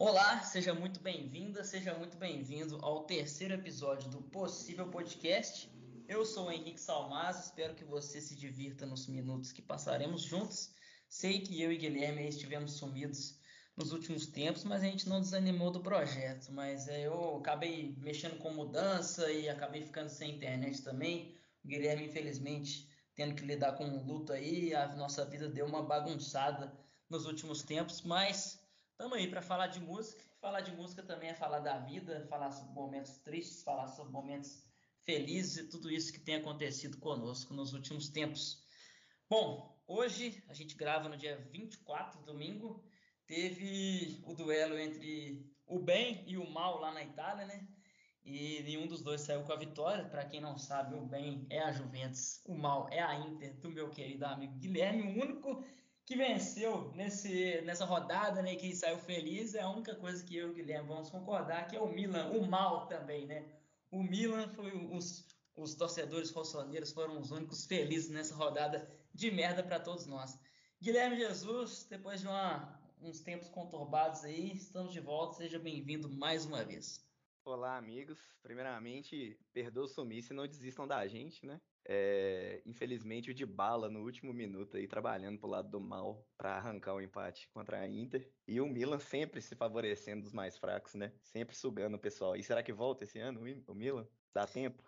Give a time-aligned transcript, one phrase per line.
[0.00, 5.68] Olá, seja muito bem-vinda, seja muito bem-vindo ao terceiro episódio do Possível Podcast.
[6.06, 10.72] Eu sou o Henrique Salmaz, espero que você se divirta nos minutos que passaremos juntos.
[11.08, 13.40] Sei que eu e Guilherme estivemos sumidos
[13.76, 16.52] nos últimos tempos, mas a gente não desanimou do projeto.
[16.52, 21.36] Mas é, eu acabei mexendo com mudança e acabei ficando sem internet também.
[21.64, 25.82] O Guilherme, infelizmente, tendo que lidar com um luto aí, a nossa vida deu uma
[25.82, 26.72] bagunçada
[27.10, 28.60] nos últimos tempos, mas
[28.98, 30.24] Estamos aí para falar de música.
[30.40, 34.68] Falar de música também é falar da vida, falar sobre momentos tristes, falar sobre momentos
[35.04, 38.60] felizes e tudo isso que tem acontecido conosco nos últimos tempos.
[39.30, 42.84] Bom, hoje a gente grava no dia 24, domingo.
[43.24, 47.68] Teve o duelo entre o bem e o mal lá na Itália, né?
[48.24, 50.08] E nenhum dos dois saiu com a vitória.
[50.08, 53.70] Para quem não sabe, o bem é a Juventus, o mal é a Inter, do
[53.70, 55.64] meu querido amigo Guilherme, o único
[56.08, 60.48] que venceu nesse, nessa rodada, né, que saiu feliz, é a única coisa que eu
[60.48, 63.44] e o Guilherme vamos concordar, que é o Milan, o mal também, né?
[63.90, 69.62] O Milan foi os, os torcedores rossoneiros foram os únicos felizes nessa rodada de merda
[69.62, 70.40] para todos nós.
[70.80, 76.46] Guilherme Jesus, depois de uma, uns tempos conturbados aí, estamos de volta, seja bem-vindo mais
[76.46, 77.06] uma vez.
[77.44, 78.18] Olá, amigos.
[78.42, 81.60] Primeiramente, perdoa o sumiço e não desistam da gente, né?
[81.90, 86.56] É, infelizmente, o de bala no último minuto aí, trabalhando pro lado do mal para
[86.56, 88.30] arrancar o empate contra a Inter.
[88.46, 91.12] E o Milan sempre se favorecendo dos mais fracos, né?
[91.22, 92.36] Sempre sugando o pessoal.
[92.36, 94.06] E será que volta esse ano o Milan?
[94.34, 94.84] Dá tempo?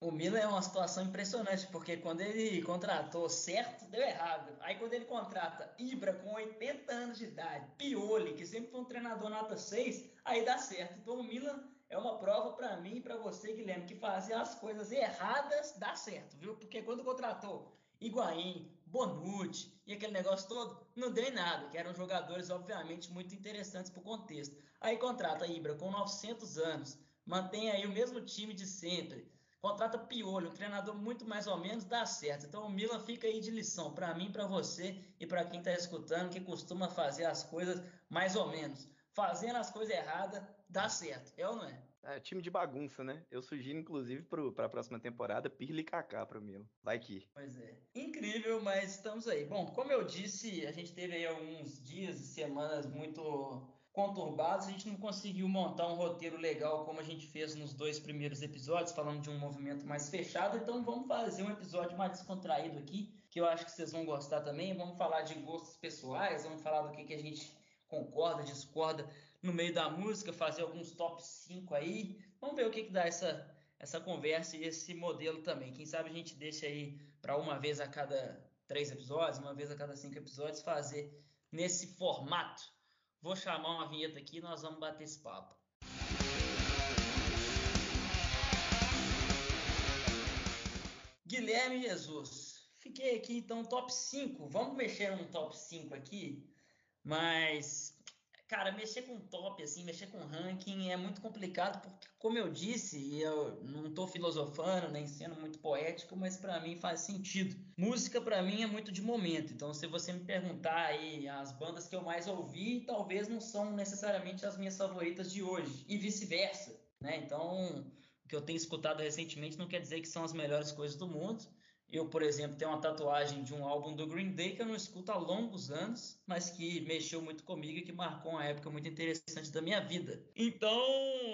[0.00, 4.56] O Milan é uma situação impressionante, porque quando ele contratou certo, deu errado.
[4.60, 8.84] Aí quando ele contrata Ibra com 80 anos de idade, Pioli, que sempre foi um
[8.84, 11.00] treinador nota 6, aí dá certo.
[11.00, 14.54] Então o Milan é uma prova para mim e para você, Guilherme, que fazer as
[14.54, 16.56] coisas erradas dá certo, viu?
[16.56, 21.94] Porque quando contratou Higuaín, Bonucci e aquele negócio todo, não deu em nada, que eram
[21.94, 24.56] jogadores, obviamente, muito interessantes para o contexto.
[24.80, 30.48] Aí contrata Ibra com 900 anos, mantém aí o mesmo time de sempre, contrata Piolho,
[30.48, 32.46] um treinador muito mais ou menos, dá certo.
[32.46, 35.72] Então o Milan fica aí de lição para mim, para você e para quem está
[35.72, 41.32] escutando, que costuma fazer as coisas mais ou menos fazendo as coisas erradas, dá certo.
[41.36, 41.82] É ou não é?
[42.02, 43.24] É, time de bagunça, né?
[43.30, 46.64] Eu sugiro, inclusive, para a próxima temporada, Pirli Kaká para o Milan.
[46.82, 47.28] Vai que.
[47.34, 47.76] Pois é.
[47.94, 49.44] Incrível, mas estamos aí.
[49.44, 54.68] Bom, como eu disse, a gente teve aí alguns dias e semanas muito conturbados.
[54.68, 58.42] A gente não conseguiu montar um roteiro legal como a gente fez nos dois primeiros
[58.42, 60.56] episódios, falando de um movimento mais fechado.
[60.56, 64.42] Então vamos fazer um episódio mais descontraído aqui, que eu acho que vocês vão gostar
[64.42, 64.72] também.
[64.76, 67.52] Vamos falar de gostos pessoais, vamos falar do que, que a gente
[67.88, 69.08] concorda, discorda
[69.42, 72.18] no meio da música, fazer alguns top 5 aí.
[72.40, 75.72] Vamos ver o que, que dá essa, essa conversa e esse modelo também.
[75.72, 79.70] Quem sabe a gente deixa aí para uma vez a cada três episódios, uma vez
[79.70, 81.12] a cada cinco episódios, fazer
[81.50, 82.62] nesse formato.
[83.20, 85.56] Vou chamar uma vinheta aqui e nós vamos bater esse papo.
[91.26, 92.68] Guilherme Jesus.
[92.78, 94.48] Fiquei aqui então top 5.
[94.48, 96.48] Vamos mexer num top 5 aqui
[97.08, 97.97] mas,
[98.48, 103.20] cara, mexer com top, assim, mexer com ranking é muito complicado, porque, como eu disse,
[103.20, 107.54] eu não estou filosofando, nem sendo muito poético, mas para mim faz sentido.
[107.76, 109.52] Música, para mim, é muito de momento.
[109.52, 113.70] Então, se você me perguntar aí as bandas que eu mais ouvi, talvez não são
[113.76, 116.74] necessariamente as minhas favoritas de hoje, e vice-versa.
[117.00, 117.18] Né?
[117.18, 117.86] Então,
[118.24, 121.06] o que eu tenho escutado recentemente não quer dizer que são as melhores coisas do
[121.06, 121.44] mundo.
[121.90, 124.74] Eu, por exemplo, tenho uma tatuagem de um álbum do Green Day que eu não
[124.74, 128.86] escuto há longos anos, mas que mexeu muito comigo e que marcou uma época muito
[128.86, 130.22] interessante da minha vida.
[130.36, 130.78] Então,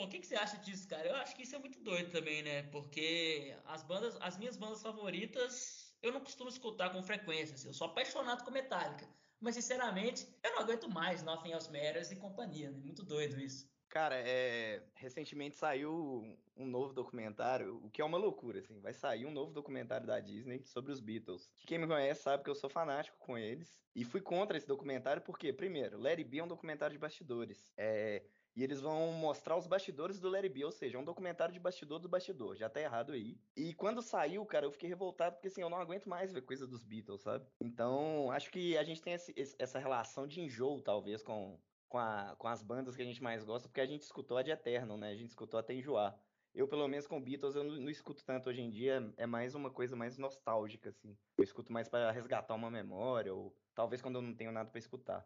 [0.02, 1.08] o que, que, você acha disso, cara?
[1.08, 2.62] Eu acho que isso é muito doido também, né?
[2.64, 7.56] Porque as bandas, as minhas bandas favoritas, eu não costumo escutar com frequência.
[7.56, 9.08] Assim, eu sou apaixonado com Metallica,
[9.40, 12.70] mas sinceramente, eu não aguento mais Nothing Else Matters e companhia.
[12.70, 12.78] Né?
[12.78, 13.68] Muito doido isso.
[13.94, 18.80] Cara, é, recentemente saiu um novo documentário, o que é uma loucura, assim.
[18.80, 21.48] Vai sair um novo documentário da Disney sobre os Beatles.
[21.54, 23.80] Que quem me conhece sabe que eu sou fanático com eles.
[23.94, 27.72] E fui contra esse documentário porque, primeiro, Larry B é um documentário de bastidores.
[27.76, 28.24] É,
[28.56, 31.60] e eles vão mostrar os bastidores do Larry B, ou seja, é um documentário de
[31.60, 32.56] bastidor do bastidor.
[32.56, 33.40] Já tá errado aí.
[33.56, 36.66] E quando saiu, cara, eu fiquei revoltado porque assim, eu não aguento mais ver coisa
[36.66, 37.46] dos Beatles, sabe?
[37.60, 41.60] Então, acho que a gente tem esse, essa relação de enjoo, talvez, com,
[41.94, 44.42] com, a, com as bandas que a gente mais gosta, porque a gente escutou a
[44.42, 45.10] de Eternal, né?
[45.10, 46.18] A gente escutou até enjoar.
[46.52, 49.54] Eu, pelo menos com Beatles, eu não, não, escuto tanto hoje em dia, é mais
[49.54, 51.16] uma coisa mais nostálgica, assim.
[51.38, 54.78] Eu escuto mais para resgatar uma memória, ou talvez quando eu não tenho nada para
[54.80, 55.24] escutar.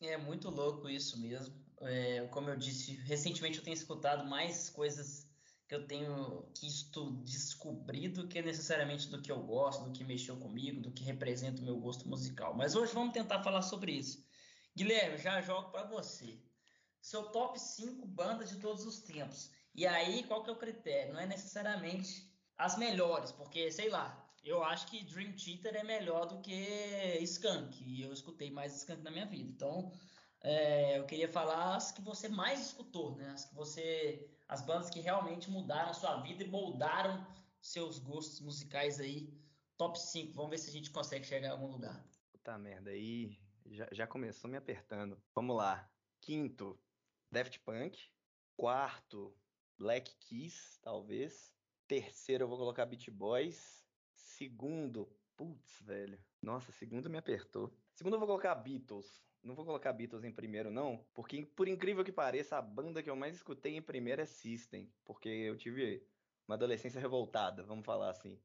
[0.00, 1.54] É muito louco isso mesmo.
[1.82, 5.28] É, como eu disse, recentemente eu tenho escutado mais coisas
[5.68, 10.38] que eu tenho que estou descobrido que necessariamente do que eu gosto, do que mexeu
[10.38, 12.56] comigo, do que representa o meu gosto musical.
[12.56, 14.26] Mas hoje vamos tentar falar sobre isso.
[14.78, 16.38] Guilherme, já jogo para você.
[17.02, 19.50] seu top 5 bandas de todos os tempos.
[19.74, 21.14] E aí, qual que é o critério?
[21.14, 26.26] Não é necessariamente as melhores, porque, sei lá, eu acho que Dream Theater é melhor
[26.26, 29.50] do que Skunk, e eu escutei mais Skunk na minha vida.
[29.50, 29.90] Então,
[30.40, 33.30] é, eu queria falar as que você mais escutou, né?
[33.30, 37.26] As que você, as bandas que realmente mudaram a sua vida e moldaram
[37.60, 39.28] seus gostos musicais aí.
[39.76, 42.00] Top 5, vamos ver se a gente consegue chegar a algum lugar.
[42.30, 43.36] Puta merda, aí
[43.70, 45.22] já, já começou me apertando.
[45.34, 45.90] Vamos lá.
[46.20, 46.78] Quinto,
[47.30, 47.98] Daft Punk.
[48.56, 49.36] Quarto,
[49.76, 51.54] Black Keys, talvez.
[51.86, 53.86] Terceiro, eu vou colocar Beat Boys.
[54.14, 56.22] Segundo, putz, velho.
[56.42, 57.72] Nossa, segundo me apertou.
[57.94, 59.22] Segundo, eu vou colocar Beatles.
[59.42, 63.08] Não vou colocar Beatles em primeiro, não, porque por incrível que pareça, a banda que
[63.08, 66.04] eu mais escutei em primeiro é System, porque eu tive
[66.46, 68.40] uma adolescência revoltada, vamos falar assim.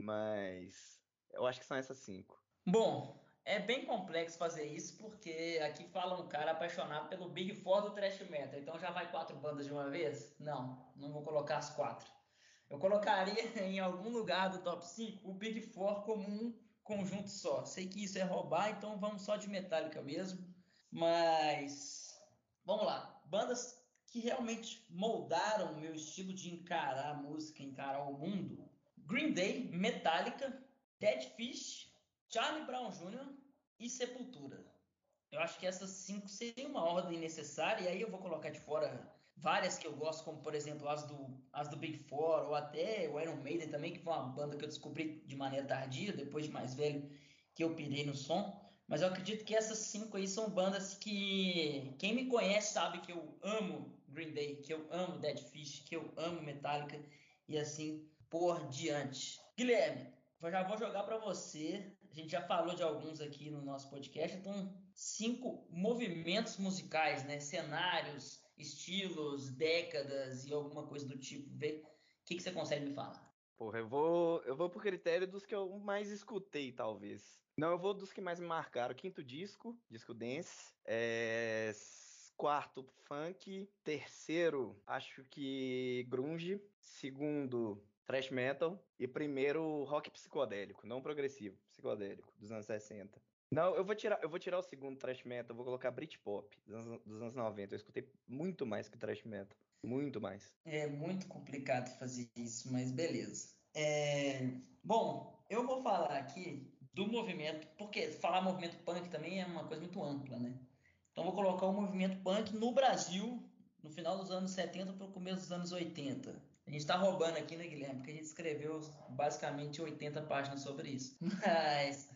[0.00, 1.02] Mas
[1.32, 2.42] eu acho que são essas cinco.
[2.64, 7.82] Bom, é bem complexo fazer isso, porque aqui fala um cara apaixonado pelo Big Four
[7.82, 8.60] do thrash metal.
[8.60, 10.34] Então já vai quatro bandas de uma vez?
[10.38, 12.10] Não, não vou colocar as quatro.
[12.68, 17.64] Eu colocaria em algum lugar do top 5 o Big Four como um conjunto só.
[17.64, 20.46] Sei que isso é roubar, então vamos só de Metallica mesmo.
[20.90, 22.20] Mas
[22.64, 23.20] vamos lá.
[23.26, 28.68] Bandas que realmente moldaram o meu estilo de encarar a música, encarar o mundo.
[28.98, 30.62] Green Day, Metallica,
[30.98, 31.89] Dead Fish,
[32.32, 33.26] Charlie Brown Jr.
[33.80, 34.64] e Sepultura.
[35.32, 38.60] Eu acho que essas cinco seriam uma ordem necessária, e aí eu vou colocar de
[38.60, 42.54] fora várias que eu gosto, como por exemplo as do, as do Big Four, ou
[42.54, 46.12] até o Iron Maiden também, que foi uma banda que eu descobri de maneira tardia,
[46.12, 47.10] depois de mais velho,
[47.54, 48.60] que eu pirei no som.
[48.86, 53.12] Mas eu acredito que essas cinco aí são bandas que quem me conhece sabe que
[53.12, 57.00] eu amo Green Day, que eu amo Dead Fish, que eu amo Metallica
[57.48, 59.40] e assim por diante.
[59.56, 60.12] Guilherme,
[60.42, 61.96] já vou jogar para você.
[62.10, 67.38] A gente já falou de alguns aqui no nosso podcast, então cinco movimentos musicais, né?
[67.38, 71.48] Cenários, estilos, décadas e alguma coisa do tipo.
[71.56, 73.30] Vê o que, que você consegue me falar.
[73.56, 77.40] Porra, eu vou, eu vou pro critério dos que eu mais escutei, talvez.
[77.56, 78.94] Não, eu vou dos que mais me marcaram.
[78.94, 80.74] Quinto disco, disco dance.
[80.84, 81.72] É...
[82.36, 83.68] Quarto, funk.
[83.84, 86.58] Terceiro, acho que grunge.
[86.80, 87.80] Segundo,
[88.10, 88.76] thrash metal.
[88.98, 93.20] E primeiro, rock psicodélico, não progressivo, psicodélico, dos anos 60.
[93.52, 96.74] Não, eu vou tirar, eu vou tirar o segundo thrash metal, vou colocar Britpop dos
[96.74, 97.74] anos, dos anos 90.
[97.74, 100.52] Eu escutei muito mais que thrash metal, muito mais.
[100.64, 103.54] É muito complicado fazer isso, mas beleza.
[103.74, 104.50] É...
[104.82, 109.82] Bom, eu vou falar aqui do movimento, porque falar movimento punk também é uma coisa
[109.82, 110.58] muito ampla, né?
[111.12, 113.42] Então vou colocar o movimento punk no Brasil
[113.82, 116.49] no final dos anos 70 para o começo dos anos 80.
[116.66, 117.96] A gente está roubando aqui, né, Guilherme?
[117.96, 118.80] Porque a gente escreveu
[119.10, 121.16] basicamente 80 páginas sobre isso.
[121.20, 122.10] Mas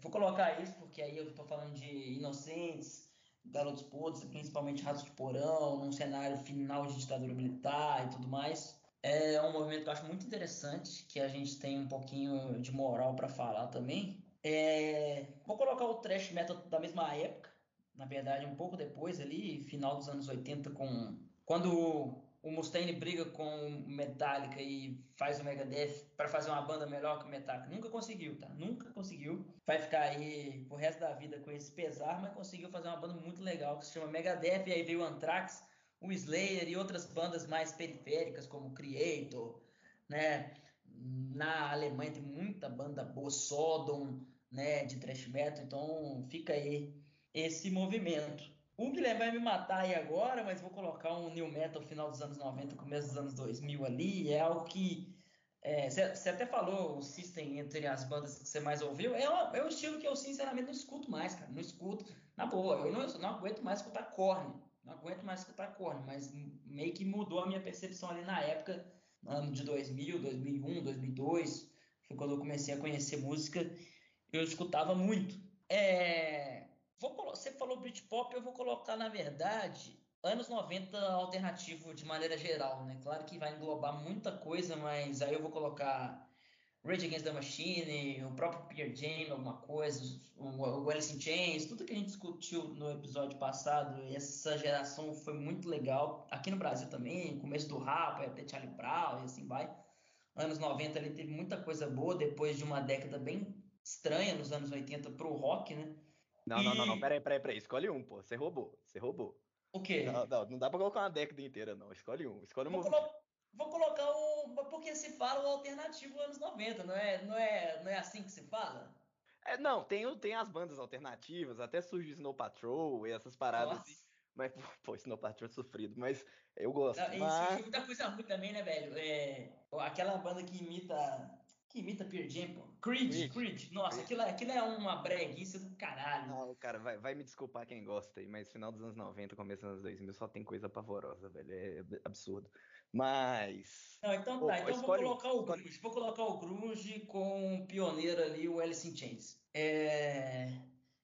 [0.00, 3.10] Vou colocar isso porque aí eu estou falando de Inocentes,
[3.44, 8.78] Garotos Podres, principalmente Ratos de Porão, num cenário final de ditadura militar e tudo mais.
[9.02, 12.70] É um movimento que eu acho muito interessante, que a gente tem um pouquinho de
[12.72, 14.22] moral para falar também.
[14.44, 15.26] É...
[15.44, 17.50] Vou colocar o thrash metal da mesma época,
[17.96, 23.24] na verdade um pouco depois ali, final dos anos 80, com quando o Mustaine briga
[23.24, 27.68] com o Metallica e faz o Megadeth para fazer uma banda melhor que o Metallica.
[27.68, 28.48] Nunca conseguiu, tá?
[28.50, 29.44] Nunca conseguiu.
[29.66, 33.14] Vai ficar aí pro resto da vida com esse pesar, mas conseguiu fazer uma banda
[33.14, 34.64] muito legal que se chama Megadeth.
[34.66, 35.64] E aí veio o Anthrax,
[36.00, 39.60] o Slayer e outras bandas mais periféricas como Creator,
[40.08, 40.54] né?
[40.94, 44.84] Na Alemanha tem muita banda boa, Sodom, né?
[44.84, 45.64] De thrash metal.
[45.64, 46.94] Então fica aí
[47.34, 48.57] esse movimento.
[48.78, 52.22] O Guilherme vai me matar aí agora, mas vou colocar um new metal final dos
[52.22, 54.32] anos 90, começo dos anos 2000 ali.
[54.32, 55.18] É algo que.
[55.90, 59.16] Você é, até falou o System entre as bandas que você mais ouviu.
[59.16, 61.50] É, uma, é um estilo que eu, sinceramente, não escuto mais, cara.
[61.50, 62.04] Não escuto.
[62.36, 64.54] Na boa, eu não, eu não aguento mais escutar corne.
[64.84, 66.32] Não aguento mais escutar corne, mas
[66.64, 68.86] meio que mudou a minha percepção ali na época,
[69.20, 71.68] no ano de 2000, 2001, 2002.
[72.06, 73.68] Foi quando eu comecei a conhecer música.
[74.32, 75.34] Eu escutava muito.
[75.68, 76.67] É
[77.00, 82.84] Vou, você falou Britpop, eu vou colocar, na verdade, anos 90 alternativo de maneira geral,
[82.84, 82.98] né?
[83.00, 86.28] Claro que vai englobar muita coisa, mas aí eu vou colocar
[86.84, 90.02] Rage Against the Machine, o próprio Peter Jam, alguma coisa,
[90.36, 95.34] o Alice in Chains, tudo que a gente discutiu no episódio passado, essa geração foi
[95.34, 96.26] muito legal.
[96.32, 99.72] Aqui no Brasil também, começo do rap, até Charlie Brown e assim vai.
[100.34, 104.72] Anos 90 ele teve muita coisa boa, depois de uma década bem estranha nos anos
[104.72, 105.94] 80 pro rock, né?
[106.48, 106.64] Não, e...
[106.64, 107.58] não, não, não, peraí, peraí, peraí.
[107.58, 108.22] Escolhe um, pô.
[108.22, 108.78] Você roubou.
[108.84, 109.38] Você roubou.
[109.72, 110.04] O quê?
[110.04, 111.92] Não, não, não dá pra colocar uma década inteira, não.
[111.92, 112.42] Escolhe um.
[112.42, 113.10] Escolhe um vou, colo...
[113.52, 114.54] vou colocar um.
[114.70, 118.30] Porque se fala o alternativo anos 90, não é, não é, não é assim que
[118.30, 118.94] se fala?
[119.44, 123.96] É, não, tem, tem as bandas alternativas, até surge Snow Patrol e essas paradas assim.
[124.34, 124.52] Mas,
[124.84, 126.24] pô, Snow Patrol é sofrido, mas
[126.56, 127.00] eu gosto.
[127.00, 127.48] Não, mas...
[127.48, 128.96] Tem muita coisa ruim também, né, velho?
[128.96, 129.50] É,
[129.80, 130.94] aquela banda que imita.
[131.68, 132.62] Que imita Pearl Jam, pô.
[132.80, 133.32] Creed, Creed.
[133.32, 133.72] Creed.
[133.72, 134.20] Nossa, Creed.
[134.20, 136.28] Aquilo, aquilo é uma breguice do caralho.
[136.28, 139.62] Não, cara, vai, vai me desculpar quem gosta aí, mas final dos anos 90, começo
[139.62, 141.52] dos anos 2000, só tem coisa pavorosa, velho.
[141.52, 142.50] É absurdo.
[142.92, 143.98] Mas.
[144.02, 144.60] Não, então tá.
[144.60, 145.80] então vou colocar o Grunge.
[145.80, 149.38] Vou colocar o Grunge com o pioneiro ali, o Alice in Chains.
[149.52, 150.48] É...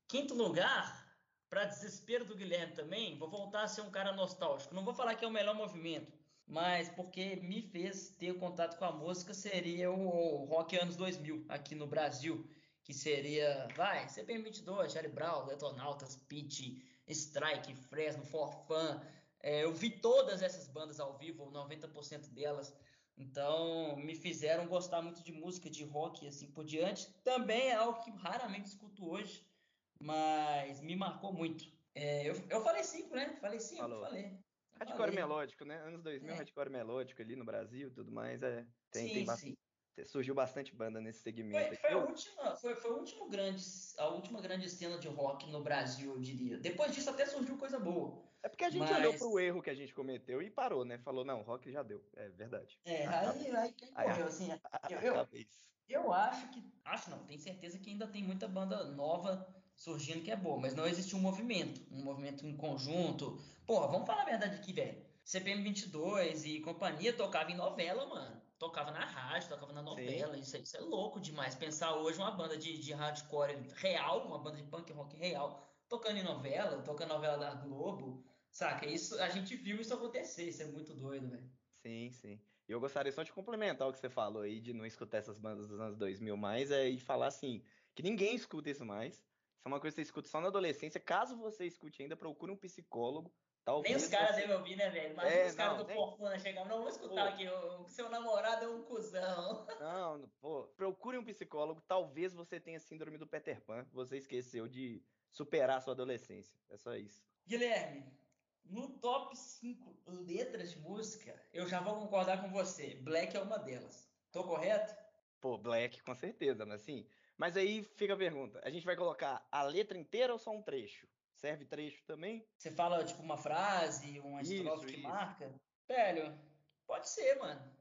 [0.09, 1.04] Quinto lugar,
[1.50, 4.75] para desespero do Guilherme também, vou voltar a ser um cara nostálgico.
[4.75, 6.13] Não vou falar que é o melhor movimento,
[6.46, 11.74] mas porque me fez ter contato com a música seria o Rock Anos 2000 aqui
[11.74, 12.46] no Brasil,
[12.82, 19.02] que seria, vai, CPM22, Charlie Brown, Detonautas, Pitch, Strike, Fresno, Forfan.
[19.40, 22.74] É, eu vi todas essas bandas ao vivo, 90% delas.
[23.16, 27.08] Então, me fizeram gostar muito de música, de rock e assim por diante.
[27.22, 29.46] Também é algo que raramente escuto hoje,
[29.98, 31.72] mas me marcou muito.
[31.94, 33.36] É, eu, eu falei cinco, né?
[33.40, 34.04] Falei cinco, Falou.
[34.04, 34.43] falei.
[34.84, 35.76] Hardcore melódico, né?
[35.82, 36.36] Anos 2000, é.
[36.36, 38.42] hardcore melódico ali no Brasil tudo mais.
[38.42, 39.58] É, tem, sim, tem bastante,
[40.04, 41.68] surgiu bastante banda nesse segmento.
[41.68, 43.64] Foi, foi, a última, foi, foi a última grande,
[43.98, 46.58] a última grande cena de rock no Brasil, eu diria.
[46.58, 48.22] Depois disso até surgiu coisa boa.
[48.42, 48.98] É porque a gente Mas...
[48.98, 50.98] olhou pro erro que a gente cometeu e parou, né?
[50.98, 52.04] Falou, não, rock já deu.
[52.14, 52.78] É verdade.
[52.84, 54.48] É, aí, aí quem correu, assim.
[54.90, 55.26] Eu, eu,
[55.88, 56.62] eu acho que.
[56.84, 60.74] Acho não, tenho certeza que ainda tem muita banda nova surgindo que é boa, mas
[60.74, 63.40] não existe um movimento, um movimento em conjunto.
[63.66, 65.02] Porra, vamos falar a verdade aqui, velho.
[65.24, 68.42] CPM 22 e companhia tocava em novela, mano.
[68.58, 70.36] Tocava na rádio, tocava na novela.
[70.36, 71.54] Isso, isso, é louco demais.
[71.54, 76.18] Pensar hoje uma banda de, de hardcore real, uma banda de punk rock real, tocando
[76.18, 78.24] em novela, tocando novela da Globo.
[78.50, 78.86] Saca?
[78.86, 80.48] Isso, a gente viu isso acontecer.
[80.48, 81.50] Isso é muito doido, velho.
[81.82, 82.40] Sim, sim.
[82.68, 85.38] E eu gostaria só de complementar o que você falou aí, de não escutar essas
[85.38, 87.62] bandas dos anos 2000 mais, é, e falar assim,
[87.94, 89.22] que ninguém escuta isso mais
[89.64, 91.00] isso é uma coisa que você escuta só na adolescência.
[91.00, 93.33] Caso você escute ainda, procure um psicólogo.
[93.64, 94.42] Talvez nem os caras você...
[94.42, 95.16] devem ouvir, né, velho?
[95.16, 95.97] Mas é, os caras do nem...
[95.97, 97.33] Forfana chegam, não, vou escutar pô.
[97.33, 99.66] aqui, o seu namorado é um cuzão.
[99.80, 101.80] Não, pô, procure um psicólogo.
[101.88, 103.87] Talvez você tenha síndrome do Peter Pan.
[103.92, 106.54] Você esqueceu de superar a sua adolescência.
[106.68, 107.25] É só isso.
[107.47, 108.04] Guilherme,
[108.66, 112.97] no top 5 letras de música, eu já vou concordar com você.
[112.97, 114.06] Black é uma delas.
[114.30, 114.94] Tô correto?
[115.40, 116.75] Pô, Black, com certeza, né?
[116.75, 120.50] Assim, mas aí fica a pergunta: a gente vai colocar a letra inteira ou só
[120.50, 121.06] um trecho?
[121.34, 122.46] Serve trecho também?
[122.56, 125.02] Você fala tipo uma frase, uma estrofe que isso.
[125.02, 125.54] marca?
[125.88, 126.38] Velho,
[126.86, 127.74] pode ser, mano.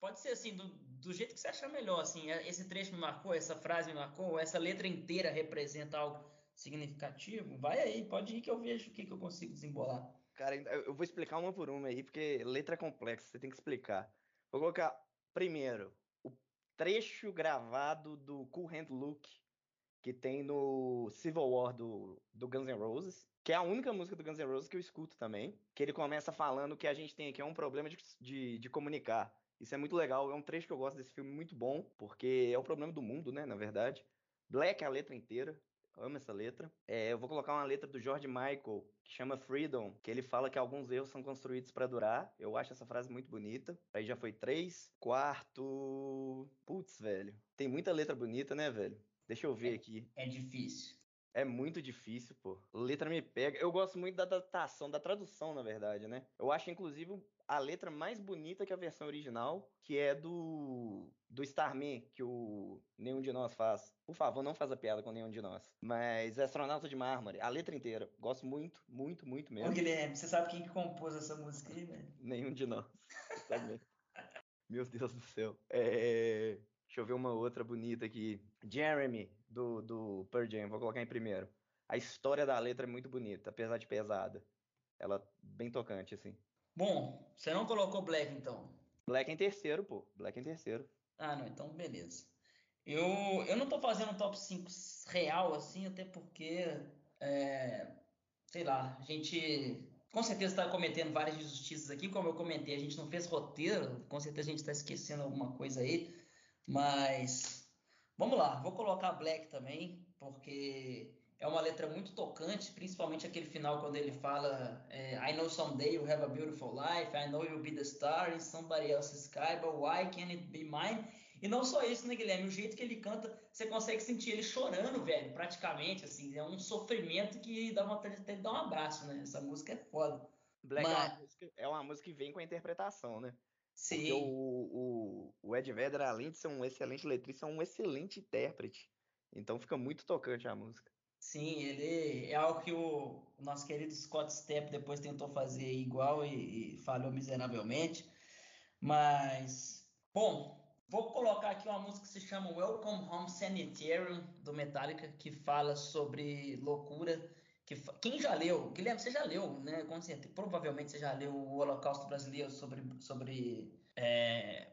[0.00, 2.00] Pode ser assim, do, do jeito que você achar melhor.
[2.00, 6.30] Assim, é, esse trecho me marcou, essa frase me marcou, essa letra inteira representa algo
[6.54, 7.56] significativo.
[7.58, 10.10] Vai aí, pode ir que eu vejo o que, que eu consigo desembolar.
[10.34, 13.56] Cara, eu vou explicar uma por uma aí, porque letra é complexa, você tem que
[13.56, 14.10] explicar.
[14.50, 14.94] Vou colocar
[15.34, 15.94] primeiro
[16.80, 19.28] trecho gravado do Cool Hand Luke
[20.00, 24.16] que tem no Civil War do, do Guns N' Roses, que é a única música
[24.16, 27.14] do Guns N' Roses que eu escuto também, que ele começa falando que a gente
[27.14, 29.30] tem aqui é um problema de, de, de comunicar.
[29.60, 32.50] Isso é muito legal, é um trecho que eu gosto desse filme muito bom, porque
[32.50, 34.02] é o problema do mundo, né, na verdade.
[34.48, 35.60] Black é a letra inteira,
[36.00, 36.72] amo essa letra.
[36.88, 40.50] É, eu vou colocar uma letra do George Michael, que chama Freedom, que ele fala
[40.50, 42.34] que alguns erros são construídos para durar.
[42.38, 43.78] Eu acho essa frase muito bonita.
[43.92, 44.92] Aí já foi três.
[44.98, 46.48] Quarto.
[46.64, 47.34] Putz, velho.
[47.56, 49.00] Tem muita letra bonita, né, velho?
[49.28, 50.10] Deixa eu ver é, aqui.
[50.16, 50.99] É difícil.
[51.32, 52.60] É muito difícil, pô.
[52.74, 53.58] Letra me pega.
[53.58, 56.26] Eu gosto muito da adaptação, da tradução, na verdade, né?
[56.38, 61.44] Eu acho, inclusive, a letra mais bonita que a versão original, que é do do
[61.44, 63.94] Starman, que o Nenhum de Nós faz.
[64.04, 65.72] Por favor, não faça piada com Nenhum de Nós.
[65.80, 68.10] Mas Astronauta de Mármore, a letra inteira.
[68.18, 69.70] Gosto muito, muito, muito mesmo.
[69.70, 72.08] Ô, Guilherme, você sabe quem que compôs essa música aí, velho?
[72.18, 72.86] Nenhum de Nós.
[74.68, 75.56] Meu Deus do céu.
[75.68, 76.58] É...
[76.86, 78.40] Deixa eu ver uma outra bonita aqui.
[78.68, 81.48] Jeremy, do, do Pearl Jam, vou colocar em primeiro.
[81.88, 84.42] A história da letra é muito bonita, apesar de pesada.
[84.98, 86.36] Ela bem tocante, assim.
[86.74, 88.70] Bom, você não colocou Black, então?
[89.06, 90.06] Black em terceiro, pô.
[90.14, 90.88] Black em terceiro.
[91.18, 92.24] Ah, não, então beleza.
[92.86, 93.04] Eu,
[93.46, 94.70] eu não tô fazendo um top 5
[95.08, 96.80] real, assim, até porque,
[97.20, 97.86] é,
[98.46, 102.78] sei lá, a gente com certeza está cometendo várias injustiças aqui, como eu comentei, a
[102.78, 106.12] gente não fez roteiro, com certeza a gente está esquecendo alguma coisa aí,
[106.66, 107.59] mas
[108.20, 113.80] vamos lá, vou colocar Black também, porque é uma letra muito tocante, principalmente aquele final
[113.80, 117.62] quando ele fala é, I know someday you'll have a beautiful life, I know you'll
[117.62, 121.02] be the star in somebody else's sky, but why can't it be mine?
[121.40, 122.48] E não só isso, né, Guilherme?
[122.48, 126.36] O jeito que ele canta, você consegue sentir ele chorando, velho, praticamente, assim.
[126.36, 129.20] É um sofrimento que dá vontade de dar um abraço, né?
[129.22, 130.28] Essa música é foda.
[130.62, 130.98] Black Mas...
[130.98, 133.34] é, uma música, é uma música que vem com a interpretação, né?
[133.74, 133.96] Sim.
[133.96, 138.20] Porque o, o, o Ed Vedder, além de ser um excelente letrista, é um excelente
[138.20, 138.90] intérprete.
[139.34, 140.90] Então fica muito tocante a música.
[141.18, 146.74] Sim, ele é algo que o, nosso querido Scott Stepp depois tentou fazer igual e,
[146.74, 148.10] e falhou miseravelmente.
[148.80, 150.60] Mas, bom,
[150.90, 155.76] Vou colocar aqui uma música que se chama Welcome Home Sanitarium, do Metallica, que fala
[155.76, 157.30] sobre loucura.
[157.70, 157.76] Que.
[158.02, 158.70] Quem já leu?
[158.70, 159.84] Guilherme, você já leu, né?
[159.84, 162.82] Com certeza, provavelmente você já leu o Holocausto Brasileiro sobre.
[162.98, 164.72] sobre é...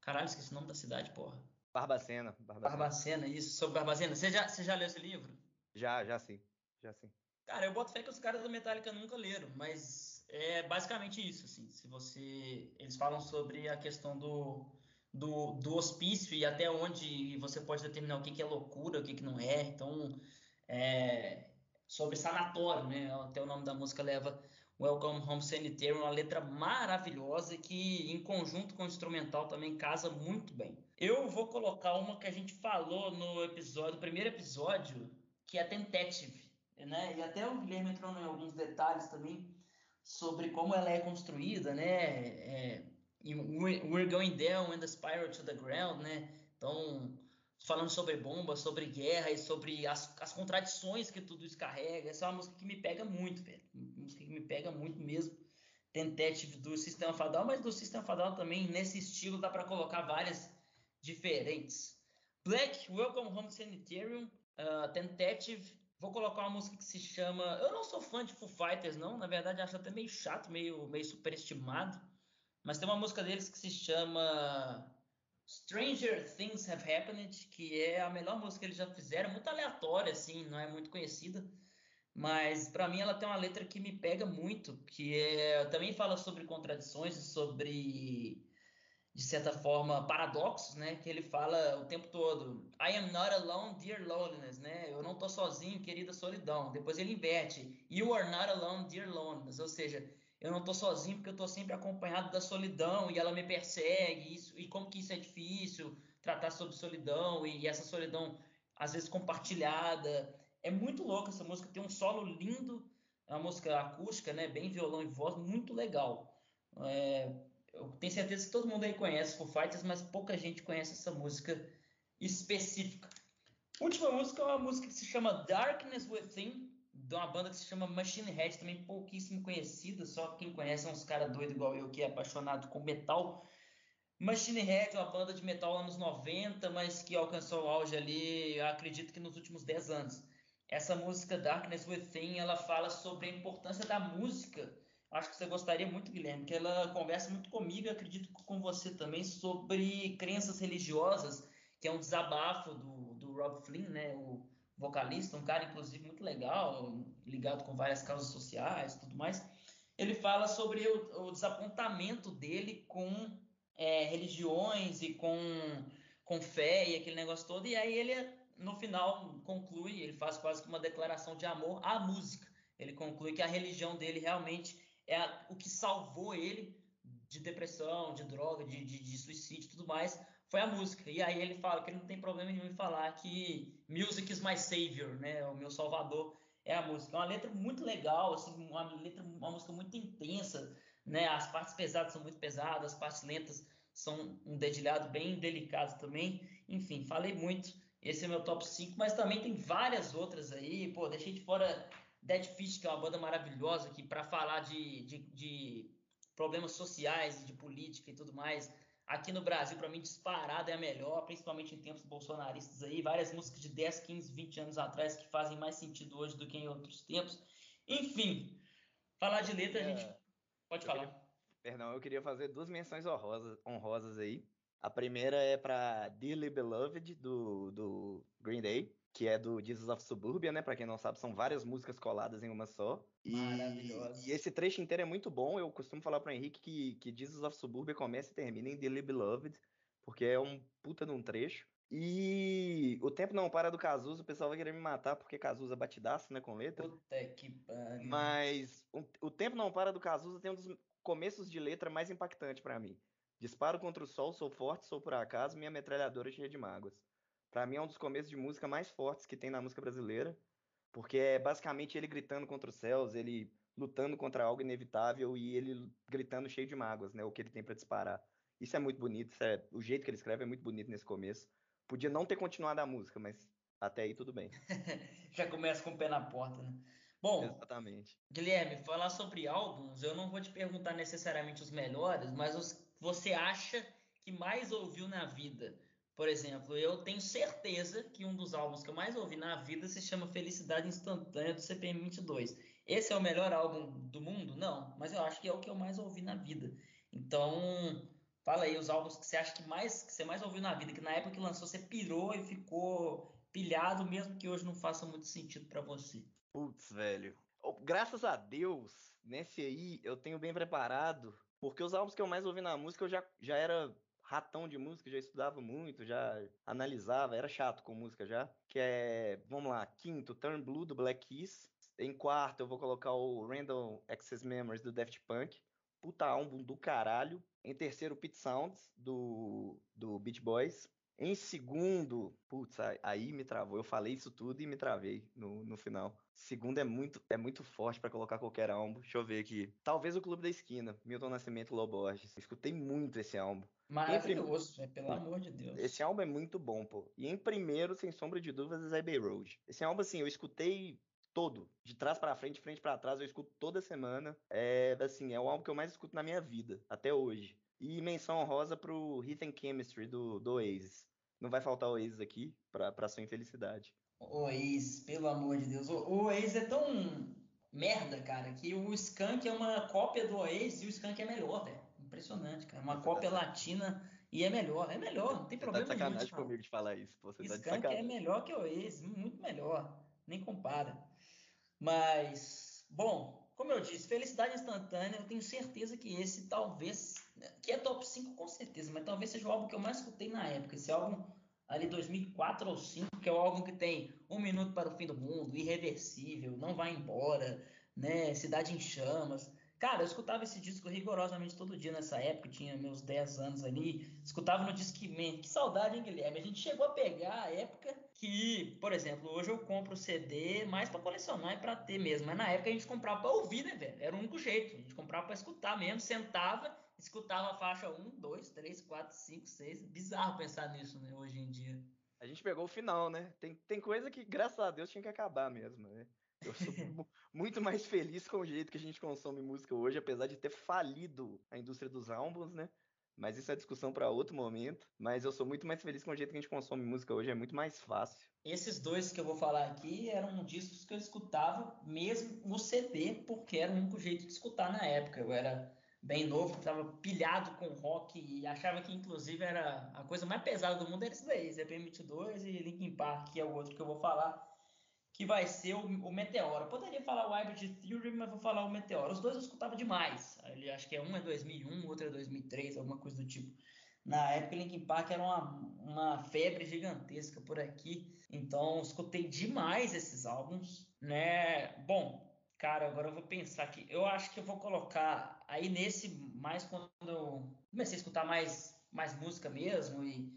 [0.00, 1.36] Caralho, esqueci o nome da cidade, porra.
[1.72, 2.32] Barbacena.
[2.38, 4.14] Barbacena, Barbacena isso, sobre Barbacena.
[4.14, 5.28] Você já, você já leu esse livro?
[5.74, 6.40] Já, já sim.
[6.84, 7.10] Já sim.
[7.46, 11.46] Cara, eu boto fé que os caras da Metallica nunca leram, mas é basicamente isso,
[11.46, 11.68] assim.
[11.72, 12.72] Se você.
[12.78, 14.70] Eles falam sobre a questão do
[15.12, 19.02] do, do hospício e até onde você pode determinar o que, que é loucura, o
[19.02, 19.62] que, que não é.
[19.62, 20.20] Então,
[20.68, 21.53] é,
[21.86, 23.12] sobre sanatório, né?
[23.22, 24.40] Até o nome da música leva
[24.80, 30.52] Welcome Home Sanitarium, uma letra maravilhosa que, em conjunto com o instrumental, também casa muito
[30.52, 30.76] bem.
[30.98, 35.10] Eu vou colocar uma que a gente falou no episódio, primeiro episódio,
[35.46, 36.42] que é Tentative,
[36.78, 37.16] né?
[37.16, 39.48] E até o Guilherme entrou em alguns detalhes também
[40.02, 41.84] sobre como ela é construída, né?
[41.84, 42.84] É,
[43.24, 46.28] We're Going Down and the Spiral to the Ground, né?
[46.56, 47.16] Então,
[47.64, 52.10] falando sobre bomba, sobre guerra e sobre as, as contradições que tudo isso carrega.
[52.10, 53.62] Essa é uma música que me pega muito, velho.
[53.74, 55.36] Uma música que me pega muito mesmo.
[55.92, 60.50] Tentative do Sistema Fadal, mas do Sistema Fadal também, nesse estilo, dá para colocar várias
[61.00, 61.98] diferentes.
[62.44, 64.28] Black, Welcome Home Sanitarium,
[64.60, 65.72] uh, Tentative.
[65.98, 67.44] Vou colocar uma música que se chama.
[67.62, 69.16] Eu não sou fã de Foo Fighters, não.
[69.16, 71.98] Na verdade, acho até meio chato, meio, meio superestimado.
[72.62, 74.93] Mas tem uma música deles que se chama
[75.46, 80.12] Stranger Things Have Happened, que é a melhor música que eles já fizeram, muito aleatória,
[80.12, 81.44] assim, não é muito conhecida.
[82.14, 86.16] Mas para mim ela tem uma letra que me pega muito, que é, também fala
[86.16, 88.48] sobre contradições e sobre,
[89.12, 90.96] de certa forma, paradoxos, né?
[90.96, 94.90] Que ele fala o tempo todo, I am not alone, dear loneliness, né?
[94.92, 96.70] Eu não tô sozinho, querida solidão.
[96.72, 100.08] Depois ele inverte, You are not alone, dear loneliness, ou seja,
[100.44, 104.34] eu não estou sozinho porque eu estou sempre acompanhado da solidão e ela me persegue,
[104.34, 108.38] isso, e como que isso é difícil, tratar sobre solidão e essa solidão
[108.76, 110.34] às vezes compartilhada.
[110.62, 112.84] É muito louco essa música, tem um solo lindo,
[113.26, 116.38] é uma música acústica, né, bem violão e voz, muito legal.
[116.76, 117.32] É,
[117.72, 121.10] eu tenho certeza que todo mundo aí conhece Foo Fighters, mas pouca gente conhece essa
[121.10, 121.66] música
[122.20, 123.08] específica.
[123.80, 126.70] última música é uma música que se chama Darkness Within,
[127.06, 130.90] de uma banda que se chama Machine Head, também pouquíssimo conhecida, só quem conhece é
[130.90, 133.46] uns caras doidos igual eu, que é apaixonado com metal.
[134.18, 138.58] Machine Head é uma banda de metal anos 90, mas que alcançou o auge ali,
[138.60, 140.22] acredito que nos últimos 10 anos.
[140.68, 144.72] Essa música Darkness Within, ela fala sobre a importância da música.
[145.10, 149.22] Acho que você gostaria muito, Guilherme, que ela conversa muito comigo, acredito com você também,
[149.22, 151.46] sobre crenças religiosas,
[151.80, 154.14] que é um desabafo do, do Rob Flynn, né?
[154.16, 156.92] O, vocalista, um cara inclusive muito legal,
[157.26, 159.44] ligado com várias causas sociais, tudo mais.
[159.96, 163.08] Ele fala sobre o, o desapontamento dele com
[163.76, 165.36] é, religiões e com
[166.24, 167.66] com fé e aquele negócio todo.
[167.66, 168.14] E aí ele
[168.56, 172.46] no final conclui, ele faz quase que uma declaração de amor à música.
[172.78, 176.74] Ele conclui que a religião dele realmente é a, o que salvou ele
[177.28, 180.18] de depressão, de droga, de, de, de suicídio e tudo mais,
[180.54, 181.10] foi a música.
[181.10, 184.40] E aí ele fala que ele não tem problema nenhum em falar que music is
[184.40, 185.44] my savior, né?
[185.48, 187.16] O meu salvador é a música.
[187.16, 190.72] É uma letra muito legal, assim, uma letra, uma música muito intensa,
[191.04, 191.26] né?
[191.26, 196.40] As partes pesadas são muito pesadas, as partes lentas são um dedilhado bem delicado também.
[196.68, 197.74] Enfim, falei muito.
[198.00, 200.92] Esse é meu top 5, mas também tem várias outras aí.
[200.92, 201.90] Pô, deixei de fora
[202.22, 205.90] Dead Fish, que é uma banda maravilhosa, que para falar de, de, de
[206.36, 208.72] problemas sociais, de política e tudo mais,
[209.06, 213.02] Aqui no Brasil, para mim, disparada é a melhor, principalmente em tempos bolsonaristas aí.
[213.02, 216.56] Várias músicas de 10, 15, 20 anos atrás que fazem mais sentido hoje do que
[216.56, 217.42] em outros tempos.
[217.86, 218.58] Enfim,
[219.20, 220.06] falar de letra, a gente
[220.68, 221.06] pode falar.
[221.06, 221.20] Queria,
[221.62, 224.42] perdão, eu queria fazer duas menções honrosas, honrosas aí.
[224.82, 230.02] A primeira é para Dearly Beloved, do, do Green Day que é do Jesus of
[230.02, 230.60] Suburbia, né?
[230.60, 233.08] Para quem não sabe, são várias músicas coladas em uma só.
[233.24, 235.58] E, e esse trecho inteiro é muito bom.
[235.58, 239.02] Eu costumo falar para Henrique que, que Jesus of Suburbia começa e termina em Dearly
[239.02, 239.58] Beloved,
[240.04, 241.66] porque é um puta de um trecho.
[241.90, 245.76] E o tempo não para do Cazuza, o pessoal vai querer me matar porque Cazuza
[245.76, 246.88] batidaço, né, com letra.
[246.88, 248.08] Puta que pariu.
[248.08, 252.10] Mas o, o tempo não para do Cazuza tem um dos começos de letra mais
[252.10, 253.00] impactantes para mim.
[253.38, 257.00] Disparo contra o sol, sou forte, sou por acaso, minha metralhadora cheia de mágoas.
[257.54, 260.36] Para mim é um dos começos de música mais fortes que tem na música brasileira,
[260.90, 265.88] porque é basicamente ele gritando contra os céus, ele lutando contra algo inevitável e ele
[266.08, 268.20] gritando cheio de mágoas, né, o que ele tem para disparar.
[268.60, 271.48] Isso é muito bonito, é, o jeito que ele escreve é muito bonito nesse começo.
[271.86, 273.48] Podia não ter continuado a música, mas
[273.80, 274.50] Até aí tudo bem.
[275.30, 276.74] Já começa com o pé na porta, né?
[277.22, 278.18] Bom, Exatamente.
[278.32, 282.82] Guilherme, falar sobre álbuns, eu não vou te perguntar necessariamente os melhores, mas os que
[282.98, 283.86] você acha
[284.24, 285.83] que mais ouviu na vida.
[286.16, 289.88] Por exemplo, eu tenho certeza que um dos álbuns que eu mais ouvi na vida
[289.88, 292.56] se chama Felicidade Instantânea do CPM 22.
[292.86, 294.56] Esse é o melhor álbum do mundo?
[294.56, 296.72] Não, mas eu acho que é o que eu mais ouvi na vida.
[297.12, 298.08] Então,
[298.44, 300.92] fala aí os álbuns que você acha que mais que você mais ouviu na vida,
[300.92, 305.06] que na época que lançou você pirou e ficou pilhado, mesmo que hoje não faça
[305.06, 306.24] muito sentido para você.
[306.52, 307.36] Putz, velho.
[307.82, 308.92] Graças a Deus,
[309.24, 313.04] nesse aí eu tenho bem preparado, porque os álbuns que eu mais ouvi na música
[313.04, 313.96] eu já, já era
[314.34, 318.48] ratão de música, já estudava muito, já analisava, era chato com música já.
[318.68, 321.70] Que é, vamos lá, quinto, Turn Blue do Black Keys.
[321.98, 325.60] Em quarto, eu vou colocar o Random Access Memories do Daft Punk.
[326.00, 327.42] Puta álbum do caralho.
[327.62, 330.88] Em terceiro, Pit Sounds do, do Beach Boys.
[331.16, 333.76] Em segundo, putz, aí me travou.
[333.78, 336.16] Eu falei isso tudo e me travei no, no final.
[336.34, 339.00] Segundo é muito, é muito forte para colocar qualquer álbum.
[339.00, 339.72] Deixa eu ver aqui.
[339.84, 342.36] Talvez o Clube da Esquina, Milton Nascimento Lobo Borges.
[342.36, 343.62] escutei muito esse álbum.
[343.88, 344.88] Maravilhoso, prim...
[344.88, 345.78] pelo amor de Deus.
[345.78, 347.08] Esse álbum é muito bom, pô.
[347.16, 349.60] E em primeiro, sem sombra de dúvidas, é Abbey Road.
[349.68, 350.98] Esse álbum, assim, eu escutei
[351.34, 354.36] todo, de trás para frente, frente para trás, eu escuto toda semana.
[354.48, 357.58] É, assim, é o álbum que eu mais escuto na minha vida, até hoje.
[357.80, 361.06] E menção honrosa pro Rhythm Chemistry do, do Oasis.
[361.40, 363.92] Não vai faltar Oasis aqui, pra, pra sua infelicidade.
[364.20, 365.88] Oasis, pelo amor de Deus.
[365.90, 367.34] O Oasis é tão
[367.72, 371.64] merda, cara, que o Skank é uma cópia do Oasis e o Skank é melhor,
[371.64, 371.80] velho.
[371.98, 372.82] Impressionante, cara.
[372.82, 374.90] Uma cópia latina e é melhor.
[374.90, 376.42] É melhor, não tem Você problema tá de sacanagem nenhum.
[376.42, 377.18] comigo de falar isso.
[377.20, 377.32] Pô.
[377.32, 377.98] Você Skank tá de sacanagem.
[377.98, 380.00] é melhor que o Oasis, muito melhor.
[380.26, 380.96] Nem compara.
[381.80, 387.14] Mas, bom, como eu disse, Felicidade Instantânea, eu tenho certeza que esse talvez,
[387.62, 390.28] que é top 5 com certeza, mas talvez seja o álbum que eu mais escutei
[390.28, 390.74] na época.
[390.74, 391.24] Esse álbum
[391.68, 395.06] ali 2004 ou 2005, que é o álbum que tem Um Minuto para o Fim
[395.06, 397.64] do Mundo, Irreversível, Não Vai Embora,
[397.96, 399.50] né, Cidade em Chamas.
[399.78, 404.18] Cara, eu escutava esse disco rigorosamente todo dia nessa época, tinha meus 10 anos ali,
[404.24, 405.40] escutava no Discman.
[405.40, 406.38] Que saudade, hein, Guilherme?
[406.38, 410.88] A gente chegou a pegar a época que, por exemplo, hoje eu compro CD mais
[410.88, 413.74] para colecionar e para ter mesmo, mas na época a gente comprava para ouvir, né,
[413.74, 414.02] velho?
[414.02, 418.20] Era o único jeito, a gente comprava para escutar mesmo, sentava, escutava a faixa 1,
[418.20, 419.82] 2, 3, 4, 5, 6.
[419.82, 421.82] Bizarro pensar nisso, né, hoje em dia.
[422.20, 423.34] A gente pegou o final, né?
[423.40, 426.06] Tem, tem coisa que, graças a Deus, tinha que acabar mesmo, né?
[426.40, 426.72] Eu sou
[427.32, 430.50] muito mais feliz com o jeito que a gente consome música hoje, apesar de ter
[430.50, 432.68] falido a indústria dos álbuns, né?
[433.16, 434.86] Mas isso é discussão para outro momento.
[434.98, 437.30] Mas eu sou muito mais feliz com o jeito que a gente consome música hoje,
[437.30, 438.26] é muito mais fácil.
[438.44, 443.24] Esses dois que eu vou falar aqui eram discos que eu escutava mesmo no CD,
[443.26, 445.20] porque era o único jeito de escutar na época.
[445.20, 445.72] Eu era
[446.02, 450.76] bem novo, estava pilhado com rock e achava que inclusive era a coisa mais pesada
[450.76, 453.86] do mundo era isso daí, ZP22 e Linkin Park, que é o outro que eu
[453.86, 454.53] vou falar
[455.14, 456.66] que vai ser o, o Meteoro.
[456.66, 459.12] Poderia falar o Hybrid Theory, mas vou falar o Meteoro.
[459.12, 460.38] Os dois eu escutava demais.
[460.46, 463.56] Ele, acho que é um é 2001, outro é 2003, alguma coisa do tipo.
[464.04, 468.12] Na época, Linkin Park era uma, uma febre gigantesca por aqui.
[468.28, 471.68] Então, escutei demais esses álbuns, né?
[471.86, 473.86] Bom, cara, agora eu vou pensar aqui.
[473.88, 478.76] Eu acho que eu vou colocar aí nesse mais quando eu comecei a escutar mais,
[478.90, 480.28] mais música mesmo e,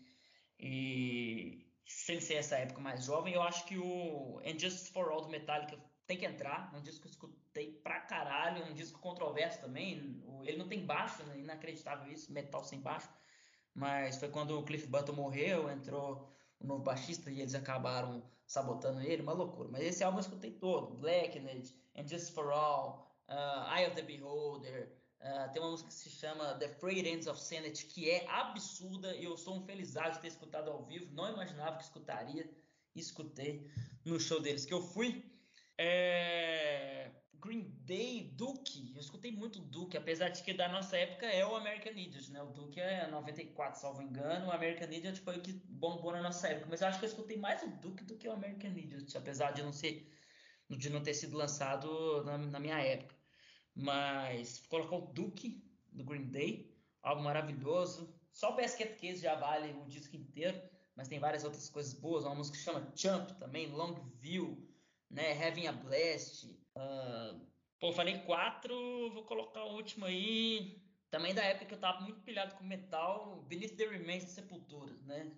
[0.59, 5.21] e sem ser essa época mais jovem, eu acho que o And Just For All
[5.21, 6.69] do Metallica tem que entrar.
[6.73, 10.21] É um disco que eu escutei pra caralho, é um disco controverso também.
[10.43, 11.39] Ele não tem baixo, né?
[11.39, 13.09] inacreditável isso, metal sem baixo.
[13.73, 19.01] Mas foi quando o Cliff Burton morreu, entrou o novo baixista e eles acabaram sabotando
[19.01, 19.69] ele, uma loucura.
[19.71, 24.01] Mas esse álbum eu escutei todo: Blackened, And Just For All, uh, Eye of the
[24.01, 24.96] Beholder.
[25.27, 29.13] Uh, tem uma música que se chama The Frayed Ends of Sanity, que é absurda
[29.13, 31.13] e eu sou um felizardo de ter escutado ao vivo.
[31.13, 32.49] Não imaginava que escutaria.
[32.95, 33.69] Escutei
[34.05, 35.25] no show deles que eu fui.
[35.77, 37.11] É...
[37.33, 38.93] Green Day, Duke.
[38.95, 42.41] Eu escutei muito Duke, apesar de que da nossa época é o American Idiot, né?
[42.41, 44.47] O Duke é 94, salvo engano.
[44.47, 46.67] O American Idiot foi o que bombou na nossa época.
[46.69, 49.51] Mas eu acho que eu escutei mais o Duke do que o American Idiot, apesar
[49.51, 50.09] de não ser
[50.69, 53.16] de não ter sido lançado na, na minha época.
[53.77, 58.11] Mas colocou o Duke do Green Day, algo maravilhoso.
[58.33, 60.59] Só o Basket Case já vale o disco inteiro,
[60.95, 62.25] mas tem várias outras coisas boas.
[62.25, 64.67] Uma música que chama Jump também, Long View,
[65.11, 65.33] né?
[65.45, 66.45] Having a Blast.
[66.75, 67.39] Uh,
[67.79, 68.75] pô, falei quatro,
[69.13, 70.81] vou colocar o último aí.
[71.11, 74.93] Também da época que eu tava muito pilhado com metal, Beneath the Remains de Sepultura,
[75.05, 75.31] né?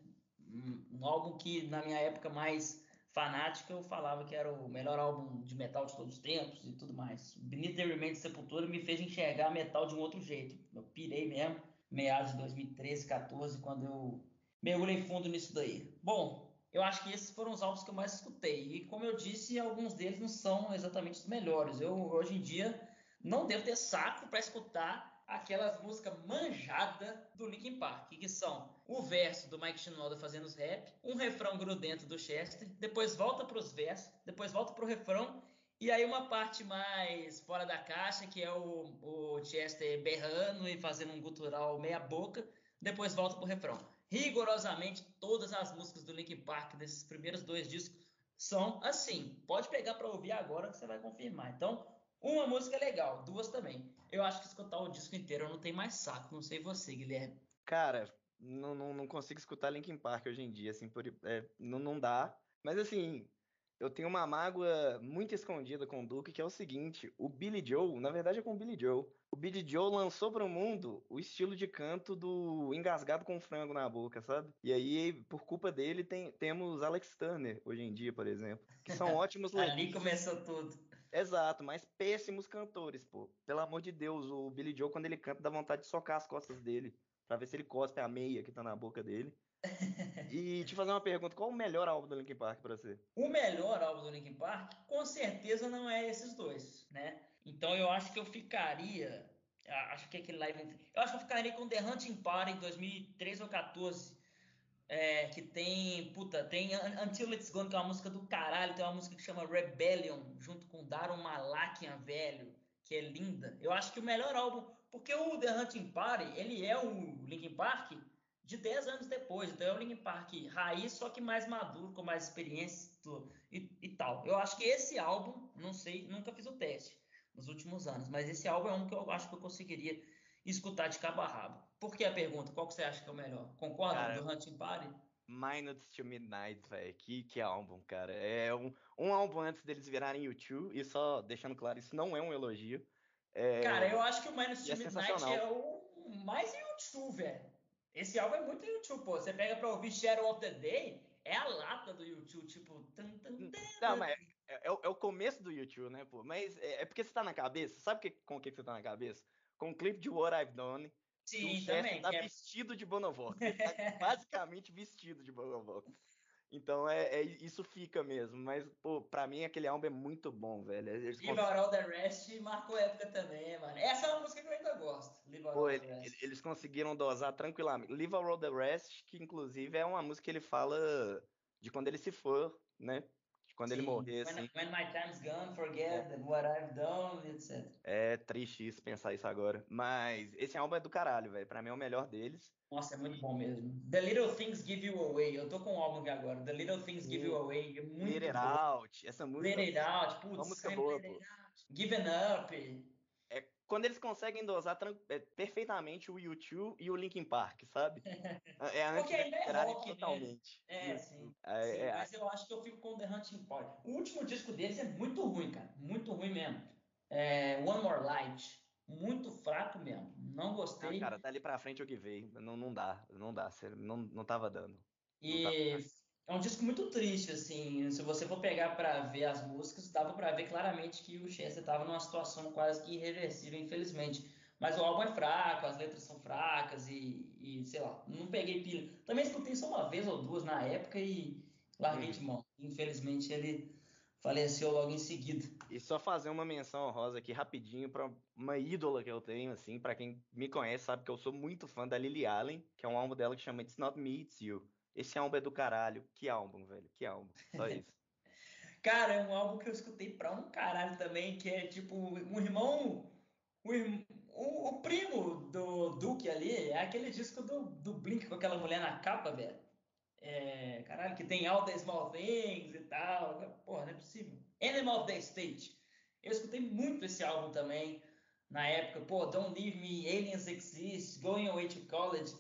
[0.91, 5.41] Um álbum que na minha época mais fanática, eu falava que era o melhor álbum
[5.41, 7.35] de metal de todos os tempos e tudo mais.
[7.37, 10.57] Beneath the Remains Sepultura me fez enxergar metal de um outro jeito.
[10.73, 11.55] Eu pirei mesmo,
[11.89, 14.23] meados de 2013, 14, quando eu
[14.61, 15.97] mergulhei fundo nisso daí.
[16.03, 18.75] Bom, eu acho que esses foram os álbuns que eu mais escutei.
[18.75, 21.81] E como eu disse, alguns deles não são exatamente os melhores.
[21.81, 22.79] Eu, hoje em dia,
[23.23, 29.01] não devo ter saco para escutar aquelas músicas manjadas do Linkin Park, que são o
[29.01, 33.57] verso do Mike Shinoda fazendo os rap, um refrão grudento do Chester, depois volta para
[33.57, 35.43] os versos, depois volta para o refrão,
[35.79, 40.77] e aí uma parte mais fora da caixa, que é o, o Chester berrando e
[40.77, 42.45] fazendo um gutural meia boca,
[42.81, 43.79] depois volta para o refrão.
[44.11, 48.03] Rigorosamente, todas as músicas do Linkin Park desses primeiros dois discos
[48.35, 49.41] são assim.
[49.45, 51.51] Pode pegar para ouvir agora que você vai confirmar.
[51.51, 51.85] Então,
[52.21, 53.89] uma música é legal, duas também.
[54.11, 56.33] Eu acho que escutar o disco inteiro eu não tenho mais saco.
[56.33, 57.39] Não sei você, Guilherme.
[57.65, 61.79] Cara, não, não, não consigo escutar Linkin Park hoje em dia, assim, por, é, não,
[61.79, 62.35] não dá.
[62.63, 63.27] Mas assim,
[63.79, 67.63] eu tenho uma mágoa muito escondida com o Duke, que é o seguinte: o Billy
[67.65, 69.05] Joe, na verdade é com o Billy Joe.
[69.31, 73.73] O Billy Joe lançou para o mundo o estilo de canto do engasgado com frango
[73.73, 74.51] na boca, sabe?
[74.63, 78.91] E aí, por culpa dele, tem, temos Alex Turner hoje em dia, por exemplo, que
[78.91, 80.88] são ótimos Ali começou tudo.
[81.11, 83.29] Exato, mas péssimos cantores, pô.
[83.45, 86.27] Pelo amor de Deus, o Billy Joe, quando ele canta, dá vontade de socar as
[86.27, 86.95] costas dele,
[87.27, 89.33] pra ver se ele cospe a meia que tá na boca dele.
[90.31, 92.97] e te fazer uma pergunta, qual o melhor álbum do Linkin Park para você?
[93.15, 97.21] O melhor álbum do Linkin Park, com certeza não é esses dois, né?
[97.45, 99.29] Então eu acho que eu ficaria,
[99.91, 100.59] acho que aquele live,
[100.93, 104.18] eu acho que eu ficaria com The Hunting Party em 2013 ou 14,
[104.89, 106.71] é, que tem, puta, tem
[107.01, 110.19] Until It's Gone, que é uma música do caralho, tem uma música que chama Rebellion,
[110.39, 112.51] junto com Daron Malakian, velho,
[112.83, 113.55] que é linda.
[113.61, 116.89] Eu acho que o melhor álbum, porque o The Hunting Party, ele é o
[117.23, 117.93] Linkin Park
[118.43, 122.01] de 10 anos depois, então é o Linkin Park raiz, só que mais maduro, com
[122.01, 122.91] mais experiência
[123.51, 124.25] e, e tal.
[124.25, 126.97] Eu acho que esse álbum, não sei, nunca fiz o teste
[127.35, 130.01] nos últimos anos, mas esse álbum é um que eu acho que eu conseguiria
[130.43, 131.68] escutar de cabo a rabo.
[131.79, 132.51] Por que a pergunta?
[132.51, 133.49] Qual que você acha que é o melhor?
[133.57, 134.89] Concorda cara, do Hunting Party?
[135.27, 136.93] Minutes to Midnight, velho.
[136.95, 138.13] Que, que álbum, cara.
[138.13, 142.21] É um, um álbum antes deles virarem YouTube, e só deixando claro, isso não é
[142.21, 142.85] um elogio.
[143.33, 143.61] É...
[143.61, 147.49] Cara, eu acho que o Minutes to é Midnight é o mais YouTube, velho.
[147.93, 149.11] Esse álbum é muito YouTube, pô.
[149.13, 152.83] Você pega pra ouvir Shadow of the Day, é a lata do YouTube, tipo.
[152.95, 154.11] Tum, tum, tum, não, mas
[154.47, 156.23] é, é, é, o começo do YouTube, né, pô?
[156.23, 157.79] Mas é, é, porque você tá na cabeça.
[157.79, 159.23] Sabe que, com o que você tá na cabeça?
[159.59, 160.91] com um clipe de What I've Done.
[161.29, 162.01] Sim, também.
[162.01, 162.21] Tá é...
[162.21, 163.37] vestido de Bonovox.
[163.37, 163.45] tá
[163.99, 165.91] basicamente vestido de Bonovox.
[166.51, 168.37] Então é, é, isso fica mesmo.
[168.37, 170.89] Mas, pô, pra mim aquele álbum é muito bom, velho.
[170.89, 171.39] Eles Live cons...
[171.39, 173.77] All the Rest marcou época também, mano.
[173.77, 175.15] Essa é uma música que eu ainda gosto.
[175.27, 175.87] Live pô, ele,
[176.21, 177.93] eles conseguiram dosar tranquilamente.
[177.93, 180.77] Live All the Rest, que inclusive é uma música que ele fala
[181.61, 183.03] de quando ele se for, né?
[183.59, 183.79] Quando Sim.
[183.79, 184.49] ele morrer, when, assim.
[184.55, 186.17] When my time's gone, forget é.
[186.23, 187.61] what I've done, etc.
[187.83, 189.65] É triste isso, pensar isso agora.
[189.67, 191.45] Mas esse álbum é do caralho, velho.
[191.45, 192.53] Pra mim é o melhor deles.
[192.71, 193.69] Nossa, é muito bom mesmo.
[193.91, 195.37] The Little Things Give You Away.
[195.37, 196.39] Eu tô com o álbum aqui agora.
[196.39, 197.77] The Little Things Give You Away.
[197.77, 199.05] É muito Let It Out.
[199.05, 199.57] Essa música.
[199.57, 200.21] Let It Out.
[200.21, 201.19] Putz, uma música boa, pô.
[201.69, 202.85] Given Up
[203.69, 204.77] quando eles conseguem dosar
[205.07, 208.01] é, perfeitamente o U2 e o Linkin Park, sabe?
[208.73, 209.93] É antes Porque ainda é rock, né?
[209.93, 210.63] totalmente.
[210.67, 210.95] Né?
[210.95, 211.33] É, sim.
[211.45, 213.87] É, sim é, mas eu acho que eu fico com The Hunting Party.
[213.87, 215.73] O último disco deles é muito ruim, cara.
[215.77, 216.61] Muito ruim mesmo.
[217.09, 218.67] É, One More Light.
[218.87, 220.13] Muito fraco mesmo.
[220.17, 220.97] Não gostei.
[220.97, 222.31] Ah, cara, dali pra frente é o que veio.
[222.41, 223.49] Não, não dá, não dá.
[223.77, 224.83] Não, não tava dando.
[225.21, 225.77] E
[226.29, 227.89] é um disco muito triste, assim.
[227.89, 231.63] Se você for pegar para ver as músicas, dava para ver claramente que o Chester
[231.63, 234.29] estava numa situação quase que irreversível, infelizmente.
[234.59, 238.61] Mas o álbum é fraco, as letras são fracas e, e sei lá, não peguei
[238.61, 238.87] pilha.
[239.07, 241.43] Também escutei só uma vez ou duas na época e
[241.79, 242.45] larguei de mão.
[242.59, 243.75] Infelizmente ele
[244.19, 245.49] faleceu logo em seguida.
[245.71, 249.79] E só fazer uma menção honrosa aqui rapidinho para uma ídola que eu tenho, assim,
[249.79, 252.89] para quem me conhece sabe que eu sou muito fã da Lily Allen, que é
[252.89, 254.61] um álbum dela que chama It's Not Me, It's You.
[254.95, 256.03] Esse álbum é do caralho.
[256.13, 256.89] Que álbum, velho.
[256.95, 257.29] Que álbum.
[257.55, 257.99] Só isso.
[258.81, 262.39] Cara, é um álbum que eu escutei pra um caralho também, que é tipo um
[262.39, 263.11] irmão.
[264.33, 268.99] O, primo do Duke ali é aquele disco do, do Blink com aquela mulher na
[268.99, 269.55] capa, velho.
[270.21, 273.41] É, caralho, que tem All the Small Things e tal.
[273.65, 274.39] Porra, não é possível.
[274.61, 275.77] Animal of the State.
[276.23, 278.01] Eu escutei muito esse álbum também
[278.49, 279.01] na época.
[279.01, 282.33] Pô, Don't Leave Me, Aliens Exist, Going Away to College.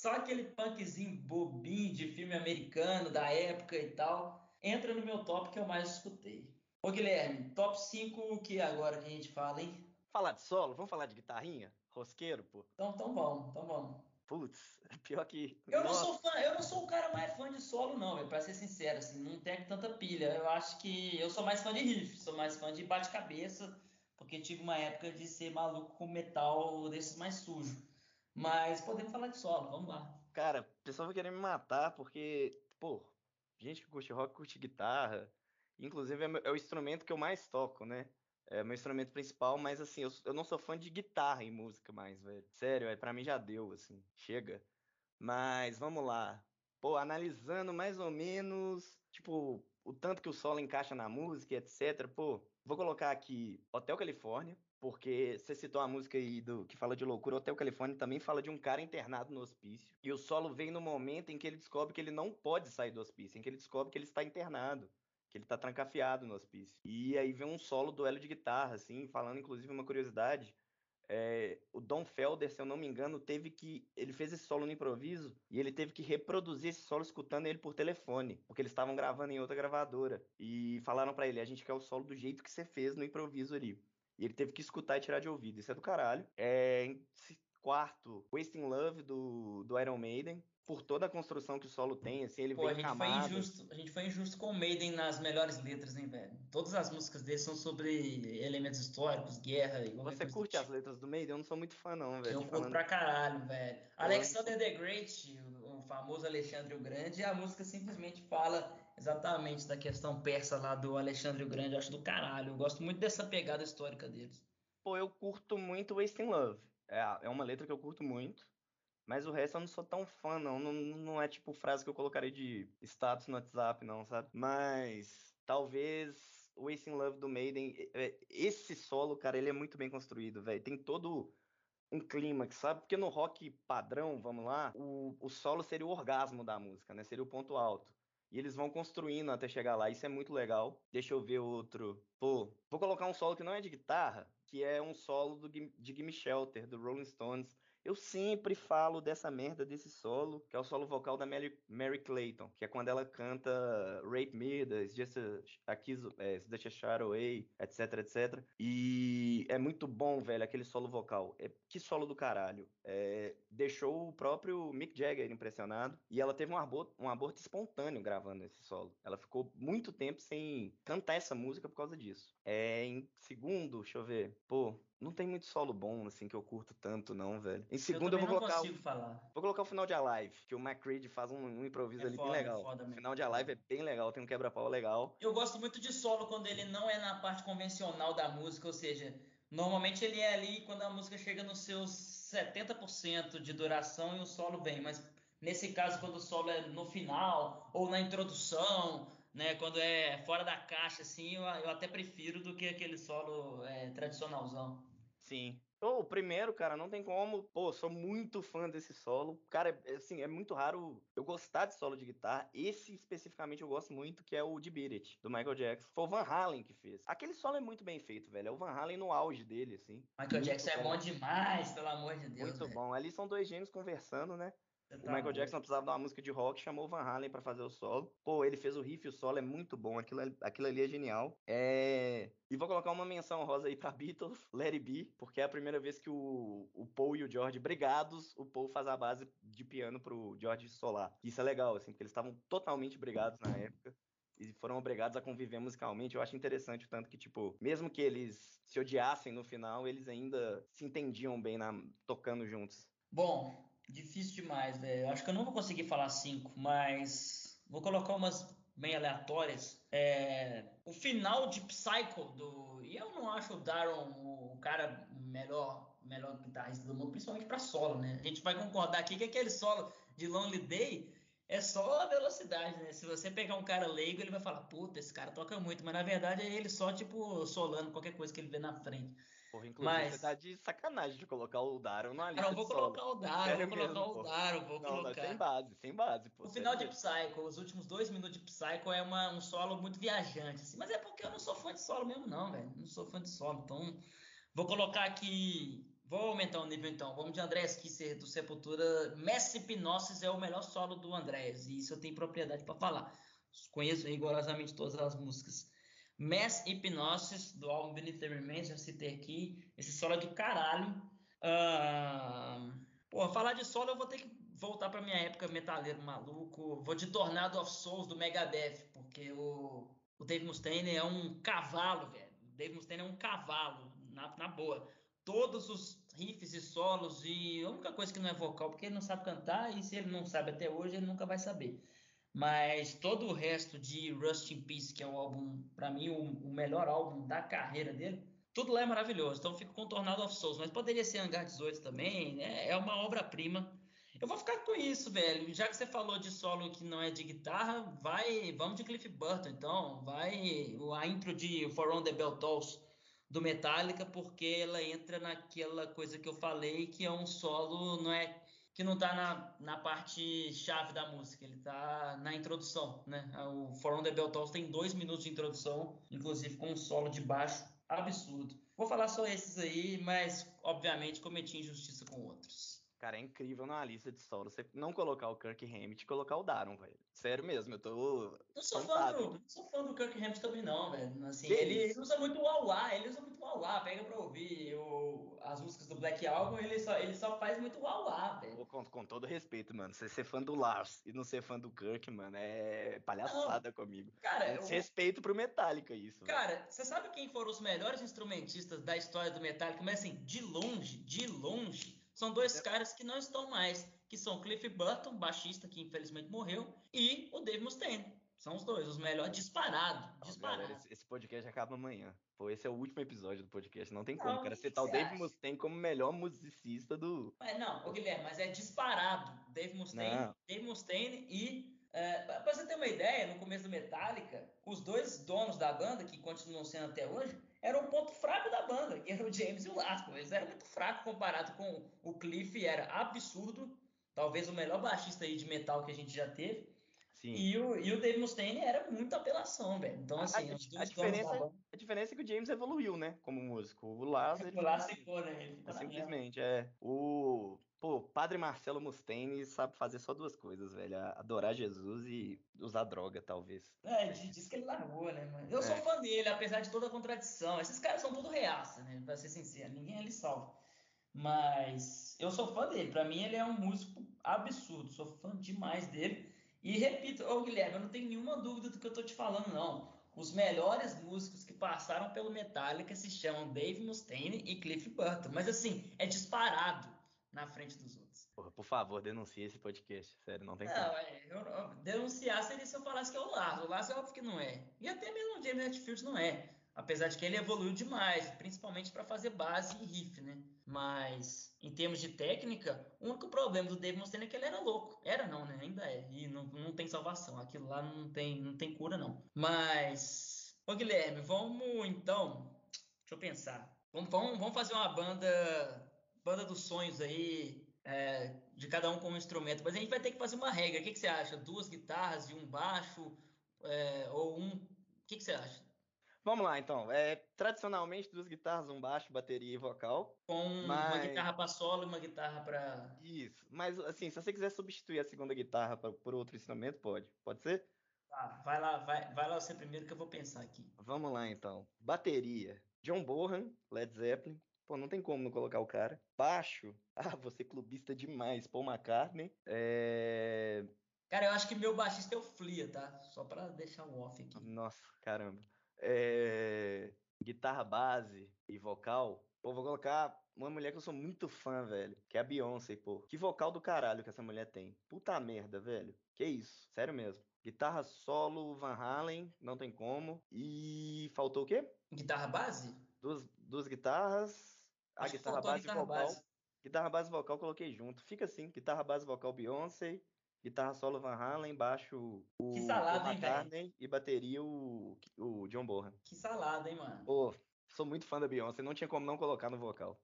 [0.00, 5.50] Só aquele punkzinho bobinho de filme americano da época e tal, entra no meu top
[5.50, 6.50] que eu mais escutei.
[6.82, 9.86] Ô Guilherme, top 5 que agora que a gente fala, hein?
[10.10, 10.72] Falar de solo?
[10.74, 11.70] Vamos falar de guitarrinha?
[11.90, 12.64] Rosqueiro, pô?
[12.72, 13.96] Então, então vamos, então vamos.
[14.26, 15.60] Putz, pior que.
[15.68, 18.26] Eu não, sou fã, eu não sou o cara mais fã de solo, não, véio,
[18.26, 20.34] pra ser sincero, assim, não tenho tanta pilha.
[20.34, 23.78] Eu acho que eu sou mais fã de riff, sou mais fã de bate-cabeça,
[24.16, 27.89] porque tive uma época de ser maluco com metal desses mais sujo.
[28.34, 30.20] Mas podemos falar de solo, vamos lá.
[30.32, 33.04] Cara, o pessoal vai querer me matar porque, pô,
[33.58, 35.32] gente que curte rock curte guitarra.
[35.78, 38.08] Inclusive é, é o instrumento que eu mais toco, né?
[38.46, 41.92] É meu instrumento principal, mas assim, eu, eu não sou fã de guitarra em música
[41.92, 42.44] mais, velho.
[42.50, 44.62] Sério, é, pra mim já deu, assim, chega.
[45.18, 46.44] Mas vamos lá.
[46.80, 52.08] Pô, analisando mais ou menos, tipo, o tanto que o solo encaixa na música, etc.
[52.08, 56.96] Pô, vou colocar aqui Hotel Califórnia, porque você citou a música aí do que fala
[56.96, 59.94] de loucura, Hotel Califórnia também fala de um cara internado no hospício.
[60.02, 62.90] E o solo vem no momento em que ele descobre que ele não pode sair
[62.90, 64.90] do hospício, em que ele descobre que ele está internado,
[65.28, 66.76] que ele está trancafiado no hospício.
[66.84, 70.52] E aí vem um solo duelo de guitarra, assim, falando inclusive uma curiosidade.
[71.12, 73.84] É, o Don Felder, se eu não me engano, teve que.
[73.96, 77.58] Ele fez esse solo no improviso e ele teve que reproduzir esse solo escutando ele
[77.58, 80.24] por telefone, porque eles estavam gravando em outra gravadora.
[80.38, 83.02] E falaram para ele: a gente quer o solo do jeito que você fez no
[83.02, 83.82] improviso ali.
[84.16, 85.58] E ele teve que escutar e tirar de ouvido.
[85.58, 86.24] Isso é do caralho.
[86.36, 86.94] É,
[87.60, 92.22] quarto, Wasting Love do, do Iron Maiden por toda a construção que o solo tem,
[92.22, 93.28] assim, ele Pô, vem a gente camado.
[93.28, 96.30] Foi injusto, a gente foi injusto com o Maiden nas melhores letras, hein, velho?
[96.52, 101.08] Todas as músicas dele são sobre elementos históricos, guerra e Você curte as letras do
[101.08, 101.30] Maiden?
[101.30, 102.34] Eu não sou muito fã, não, velho.
[102.34, 102.70] Eu curto falando...
[102.70, 103.78] pra caralho, velho.
[103.96, 110.20] Alexander the Great, o famoso Alexandre o Grande, a música simplesmente fala exatamente da questão
[110.20, 111.72] persa lá do Alexandre o Grande.
[111.72, 112.52] Eu acho do caralho.
[112.52, 114.40] Eu gosto muito dessa pegada histórica deles.
[114.84, 116.60] Pô, eu curto muito Wasting Love.
[116.86, 118.48] É, é uma letra que eu curto muito.
[119.06, 120.58] Mas o resto eu não sou tão fã, não.
[120.58, 120.72] não.
[120.72, 124.28] Não é tipo frase que eu colocaria de status no WhatsApp, não, sabe?
[124.32, 130.42] Mas talvez Wasting Love do Maiden, é, esse solo, cara, ele é muito bem construído,
[130.42, 130.62] velho.
[130.62, 131.32] Tem todo
[131.90, 132.80] um clímax, sabe?
[132.80, 137.02] Porque no rock padrão, vamos lá, o, o solo seria o orgasmo da música, né?
[137.02, 137.92] Seria o ponto alto.
[138.30, 139.90] E eles vão construindo até chegar lá.
[139.90, 140.80] Isso é muito legal.
[140.92, 142.00] Deixa eu ver outro.
[142.18, 145.48] Pô, vou colocar um solo que não é de guitarra, que é um solo do,
[145.48, 147.58] de Gimme Shelter, do Rolling Stones.
[147.84, 151.98] Eu sempre falo dessa merda desse solo, que é o solo vocal da Mary, Mary
[151.98, 153.50] Clayton, que é quando ela canta
[154.04, 158.44] Rape Me, Just a, a Kiss, é, Just a Shadow Away, etc, etc.
[158.58, 161.34] E é muito bom, velho, aquele solo vocal.
[161.38, 162.68] É, que solo do caralho.
[162.84, 165.98] É, deixou o próprio Mick Jagger impressionado.
[166.10, 168.94] E ela teve um aborto, um aborto espontâneo gravando esse solo.
[169.02, 172.36] Ela ficou muito tempo sem cantar essa música por causa disso.
[172.44, 174.36] É, em segundo, deixa eu ver.
[174.46, 177.66] Pô, não tem muito solo bom, assim, que eu curto tanto, não, velho.
[177.70, 178.60] Em segundo, eu, eu vou colocar.
[178.60, 179.30] O, falar.
[179.34, 182.16] Vou colocar o final de Alive, que o McCreed faz um, um improviso é ali
[182.16, 182.60] foda, bem legal.
[182.62, 185.16] o final de Alive é bem legal, tem um quebra-pau legal.
[185.20, 188.72] Eu gosto muito de solo quando ele não é na parte convencional da música, ou
[188.74, 189.14] seja,
[189.50, 194.26] normalmente ele é ali quando a música chega nos seus 70% de duração e o
[194.26, 195.02] solo vem, mas
[195.40, 199.54] nesse caso, quando o solo é no final ou na introdução né?
[199.54, 203.90] Quando é fora da caixa, assim, eu, eu até prefiro do que aquele solo é,
[203.90, 204.82] tradicionalzão.
[205.30, 205.56] Sim.
[205.80, 207.44] o primeiro, cara, não tem como.
[207.44, 209.40] Pô, sou muito fã desse solo.
[209.48, 212.50] Cara, é, assim, é muito raro eu gostar de solo de guitarra.
[212.52, 215.88] Esse especificamente eu gosto muito, que é o de Beat It, do Michael Jackson.
[215.94, 217.00] Foi o Van Halen que fez.
[217.06, 218.48] Aquele solo é muito bem feito, velho.
[218.48, 220.02] É o Van Halen no auge dele, assim.
[220.18, 220.78] Michael Jackson bom.
[220.78, 222.58] é bom demais, pelo amor de Deus.
[222.58, 222.92] Muito bom.
[222.92, 224.52] Ali são dois gênios conversando, né?
[224.90, 227.62] O Michael Jackson precisava de uma música de rock, chamou o Van Halen para fazer
[227.62, 228.12] o solo.
[228.24, 230.88] Pô, ele fez o riff e o solo é muito bom, aquilo, aquilo ali é
[230.88, 231.38] genial.
[231.46, 232.30] É...
[232.50, 235.48] E vou colocar uma menção rosa aí pra Beatles, Let It Be, porque é a
[235.48, 239.28] primeira vez que o, o Paul e o George, brigados, o Paul faz a base
[239.42, 241.16] de piano pro George solar.
[241.22, 243.94] Isso é legal, assim, porque eles estavam totalmente brigados na época
[244.40, 246.16] e foram obrigados a conviver musicalmente.
[246.16, 250.08] Eu acho interessante o tanto que, tipo, mesmo que eles se odiassem no final, eles
[250.08, 251.72] ainda se entendiam bem na,
[252.06, 252.88] tocando juntos.
[253.12, 255.08] Bom, Difícil demais, velho.
[255.10, 259.80] Acho que eu não vou conseguir falar cinco, mas vou colocar umas bem aleatórias.
[259.92, 260.64] É...
[260.84, 262.82] O final de Psycho do.
[262.82, 267.58] E eu não acho o Daron o cara melhor, melhor guitarrista do mundo, principalmente para
[267.58, 268.18] solo, né?
[268.20, 271.14] A gente vai concordar aqui que aquele solo de Lonely Day
[271.48, 272.92] é só a velocidade, né?
[272.92, 275.94] Se você pegar um cara leigo, ele vai falar, puta, esse cara toca muito, mas
[275.94, 279.14] na verdade é ele só, tipo, solando qualquer coisa que ele vê na frente.
[279.50, 280.12] Porra, inclusive Mas...
[280.12, 282.46] você tá de sacanagem de colocar o Daron na lista.
[282.46, 285.26] Não, vou colocar o Daron, vou colocar mesmo, o Daron, vou não, colocar.
[285.26, 286.44] sem base, sem base, pô.
[286.44, 289.98] O final de Psycho, os últimos dois minutos de Psycho é uma, um solo muito
[289.98, 290.76] viajante, assim.
[290.76, 292.72] Mas é porque eu não sou fã de solo mesmo, não, velho.
[292.76, 293.62] Não sou fã de solo.
[293.64, 294.00] Então,
[294.54, 295.84] vou colocar aqui.
[296.04, 297.14] Vou aumentar o nível então.
[297.16, 299.16] Vamos de Andrés Kisser do Sepultura.
[299.16, 301.66] Messi Hipnosis é o melhor solo do Andrés.
[301.66, 303.12] E isso eu tenho propriedade para falar.
[303.72, 305.68] Conheço rigorosamente todas as músicas.
[306.20, 309.64] Mass Hypnosis, do álbum Beneath the Remains, já citei aqui.
[309.78, 310.90] Esse solo é do caralho.
[311.42, 316.82] Uh, pô, falar de solo eu vou ter que voltar para minha época metaleiro maluco.
[316.82, 322.10] Vou de Tornado of Souls do Megadeth, porque o, o Dave Mustaine é um cavalo,
[322.10, 322.30] velho.
[322.52, 324.86] O Dave Mustaine é um cavalo, na, na boa.
[325.24, 328.94] Todos os riffs e solos, e a única coisa que não é vocal, porque ele
[328.94, 331.82] não sabe cantar, e se ele não sabe até hoje, ele nunca vai saber.
[332.32, 336.48] Mas todo o resto de Rust in Peace, que é o álbum, para mim, o,
[336.48, 338.22] o, melhor álbum da carreira dele,
[338.54, 339.40] tudo lá é maravilhoso.
[339.40, 342.68] Então fico com Tornado of Souls, mas poderia ser Hangar 18 também, né?
[342.68, 343.72] É uma obra-prima.
[344.20, 345.52] Eu vou ficar com isso, velho.
[345.52, 349.08] Já que você falou de solo que não é de guitarra, vai, vamos de Cliff
[349.08, 350.04] Burton, então.
[350.04, 352.78] Vai a intro de For On The Bell Tolls
[353.30, 358.12] do Metallica, porque ela entra naquela coisa que eu falei, que é um solo, não
[358.12, 358.39] é
[358.80, 363.30] que não está na, na parte chave da música, ele está na introdução, né?
[363.52, 367.10] O For On The Bell Tolls tem dois minutos de introdução, inclusive com um solo
[367.10, 368.58] de baixo absurdo.
[368.78, 372.79] Vou falar só esses aí, mas obviamente cometi injustiça com outros.
[373.00, 376.36] Cara, é incrível na lista de solo você não colocar o Kirk Hammett e colocar
[376.36, 376.94] o Daron, velho.
[377.14, 378.38] Sério mesmo, eu tô.
[378.54, 381.26] Não sou, fã do, não sou fã do Kirk Hammett também, não, velho.
[381.26, 384.74] Assim, ele, ele, usa muito o Auá, ele usa muito o Auá, pega pra ouvir
[384.74, 388.66] o, as músicas do Black Album, ele só, ele só faz muito o Auá, velho.
[388.66, 389.94] Com, com todo respeito, mano.
[389.94, 393.72] Você ser fã do Lars e não ser fã do Kirk, mano, é palhaçada não,
[393.72, 394.12] comigo.
[394.20, 396.22] Cara, é respeito pro Metallica isso.
[396.26, 399.82] Cara, você sabe quem foram os melhores instrumentistas da história do Metallica?
[399.82, 402.62] Mas assim, de longe, de longe são dois é.
[402.62, 407.40] caras que não estão mais, que são Cliff Burton, baixista que infelizmente morreu, e o
[407.40, 408.04] Dave Mustaine.
[408.36, 410.06] São os dois, os melhores disparado.
[410.26, 410.62] disparado.
[410.62, 412.14] Galera, esse, podcast acaba amanhã.
[412.36, 413.92] Pô, esse é o último episódio do podcast.
[413.94, 414.54] Não tem não, como, cara.
[414.54, 417.34] Citar o Dave Mustaine como melhor musicista do.
[417.38, 419.32] Mas não, ô Guilherme, mas é disparado.
[419.48, 424.46] Dave Mustaine, Dave Mustaine e é, para você ter uma ideia, no começo do Metallica,
[424.64, 428.62] os dois donos da banda, que continuam sendo até hoje, eram o ponto fraco da
[428.62, 430.06] banda, que era o James e o Lars.
[430.08, 433.76] Eles eram muito fracos comparado com o Cliff, era absurdo.
[434.14, 436.68] Talvez o melhor baixista aí de metal que a gente já teve.
[437.12, 437.34] Sim.
[437.34, 440.00] E o, e o Dave Mustaine era muita apelação, velho.
[440.00, 441.52] Então, assim, a, os dois a diferença, banda...
[441.70, 443.18] a diferença é que o James evoluiu, né?
[443.20, 443.86] Como músico.
[443.86, 444.40] O Lars.
[444.44, 445.36] Ele o Lars ficou, né?
[445.38, 446.66] Ele ficou simplesmente, é.
[446.80, 450.98] O Pô, Padre Marcelo Mustaine sabe fazer só duas coisas, velho.
[451.16, 453.72] Adorar Jesus e usar droga, talvez.
[453.82, 455.48] É, diz que ele largou, né, mano?
[455.50, 455.62] Eu é.
[455.62, 457.58] sou fã dele, apesar de toda a contradição.
[457.58, 459.02] Esses caras são tudo reaça, né?
[459.06, 459.72] Pra ser sincero.
[459.72, 460.54] Ninguém ele salva.
[461.14, 462.92] Mas eu sou fã dele.
[462.92, 464.92] Pra mim, ele é um músico absurdo.
[464.92, 466.30] Sou fã demais dele.
[466.62, 469.54] E repito, ô Guilherme, eu não tenho nenhuma dúvida do que eu tô te falando,
[469.54, 469.90] não.
[470.14, 475.30] Os melhores músicos que passaram pelo Metallica se chamam Dave Mustaine e Cliff Burton.
[475.32, 476.99] Mas assim, é disparado
[477.32, 478.26] na frente dos outros.
[478.34, 480.16] Porra, por favor, denuncie esse podcast.
[480.24, 480.96] Sério, não tem não, como.
[480.96, 483.62] É, eu, eu, denunciar seria se eu falasse que é o Lars.
[483.62, 484.64] O Lars é óbvio que não é.
[484.80, 486.50] E até mesmo o James Hetfield não é.
[486.74, 490.42] Apesar de que ele evoluiu demais, principalmente para fazer base e riff, né?
[490.64, 494.60] Mas, em termos de técnica, o único problema do Dave Mustaine é que ele era
[494.60, 495.00] louco.
[495.04, 495.58] Era não, né?
[495.60, 496.08] Ainda é.
[496.12, 497.38] E não, não tem salvação.
[497.38, 499.22] Aquilo lá não tem, não tem cura, não.
[499.34, 502.56] Mas, ô Guilherme, vamos então...
[503.00, 503.76] Deixa eu pensar.
[503.92, 505.89] Vamos, vamos, vamos fazer uma banda
[506.24, 509.62] banda dos sonhos aí, é, de cada um com um instrumento.
[509.64, 510.80] Mas a gente vai ter que fazer uma regra.
[510.80, 511.36] O que, que você acha?
[511.36, 513.16] Duas guitarras e um baixo?
[513.62, 514.48] É, ou um.
[514.50, 515.62] O que, que você acha?
[516.22, 516.92] Vamos lá, então.
[516.92, 520.16] É, tradicionalmente, duas guitarras, um baixo, bateria e vocal.
[520.26, 520.94] Com mas...
[520.94, 522.98] uma guitarra para solo e uma guitarra para.
[523.02, 523.46] Isso.
[523.50, 527.06] Mas, assim, se você quiser substituir a segunda guitarra pra, por outro instrumento, pode.
[527.24, 527.66] Pode ser?
[528.10, 530.70] Tá, vai lá, vai, vai lá você primeiro que eu vou pensar aqui.
[530.80, 531.66] Vamos lá, então.
[531.78, 532.60] Bateria.
[532.82, 534.40] John Bonham, Led Zeppelin.
[534.70, 536.00] Pô, não tem como não colocar o cara.
[536.16, 536.72] Baixo.
[536.94, 538.46] Ah, você clubista demais.
[538.46, 539.34] Paul McCartney.
[539.46, 540.64] É...
[541.08, 543.02] Cara, eu acho que meu baixista é o Flia, tá?
[543.02, 544.38] Só pra deixar o off aqui.
[544.38, 545.42] Nossa, caramba.
[545.78, 546.92] É...
[547.20, 549.26] Guitarra base e vocal.
[549.42, 551.96] Pô, vou colocar uma mulher que eu sou muito fã, velho.
[552.08, 553.00] Que é a Beyoncé, pô.
[553.08, 554.76] Que vocal do caralho que essa mulher tem.
[554.88, 555.92] Puta merda, velho.
[556.14, 556.68] Que isso.
[556.74, 557.20] Sério mesmo.
[557.42, 560.22] Guitarra solo, Van Halen, não tem como.
[560.30, 561.68] E faltou o quê?
[561.92, 562.76] Guitarra base?
[563.00, 564.59] Duas, duas guitarras,
[565.00, 566.06] a guitarra base guitarra vocal.
[566.06, 566.22] Base.
[566.62, 568.04] Guitarra base vocal coloquei junto.
[568.04, 570.00] Fica assim, guitarra base vocal Beyoncé,
[570.42, 575.64] guitarra solo Van Halen, baixo o, que salada, o McCartney e bateria o, o John
[575.64, 575.94] Bonham.
[576.04, 577.04] Que salada, hein, mano?
[577.04, 577.34] Pô,
[577.68, 579.98] sou muito fã da Beyoncé, não tinha como não colocar no vocal.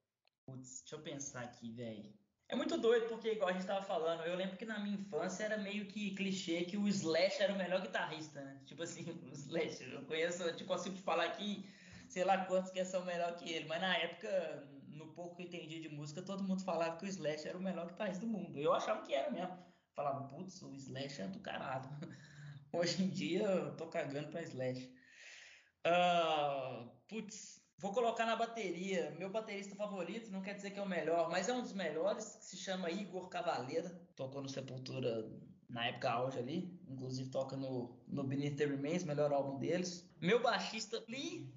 [0.46, 2.14] Putz, deixa eu pensar aqui, velho.
[2.48, 5.44] É muito doido, porque igual a gente tava falando, eu lembro que na minha infância
[5.44, 8.62] era meio que clichê que o Slash era o melhor guitarrista, né?
[8.64, 11.68] Tipo assim, o Slash, eu conheço, eu te consigo te falar aqui,
[12.08, 15.46] sei lá quantos que são melhor que ele, mas na época no pouco que eu
[15.46, 18.58] entendi de música, todo mundo falava que o Slash era o melhor guitarrista do mundo.
[18.58, 19.56] Eu achava que era mesmo.
[19.94, 21.88] Falava, putz, o Slash é do caralho.
[22.72, 24.92] Hoje em dia eu tô cagando pra Slash.
[25.86, 29.10] Uh, putz, vou colocar na bateria.
[29.12, 32.36] Meu baterista favorito, não quer dizer que é o melhor, mas é um dos melhores,
[32.36, 33.88] que se chama Igor Cavaleira.
[34.16, 35.30] Tocou no Sepultura
[35.68, 36.78] na época auge ali.
[36.88, 40.08] Inclusive toca no, no Beneath the Remains, melhor álbum deles.
[40.20, 41.52] Meu baixista, Lee,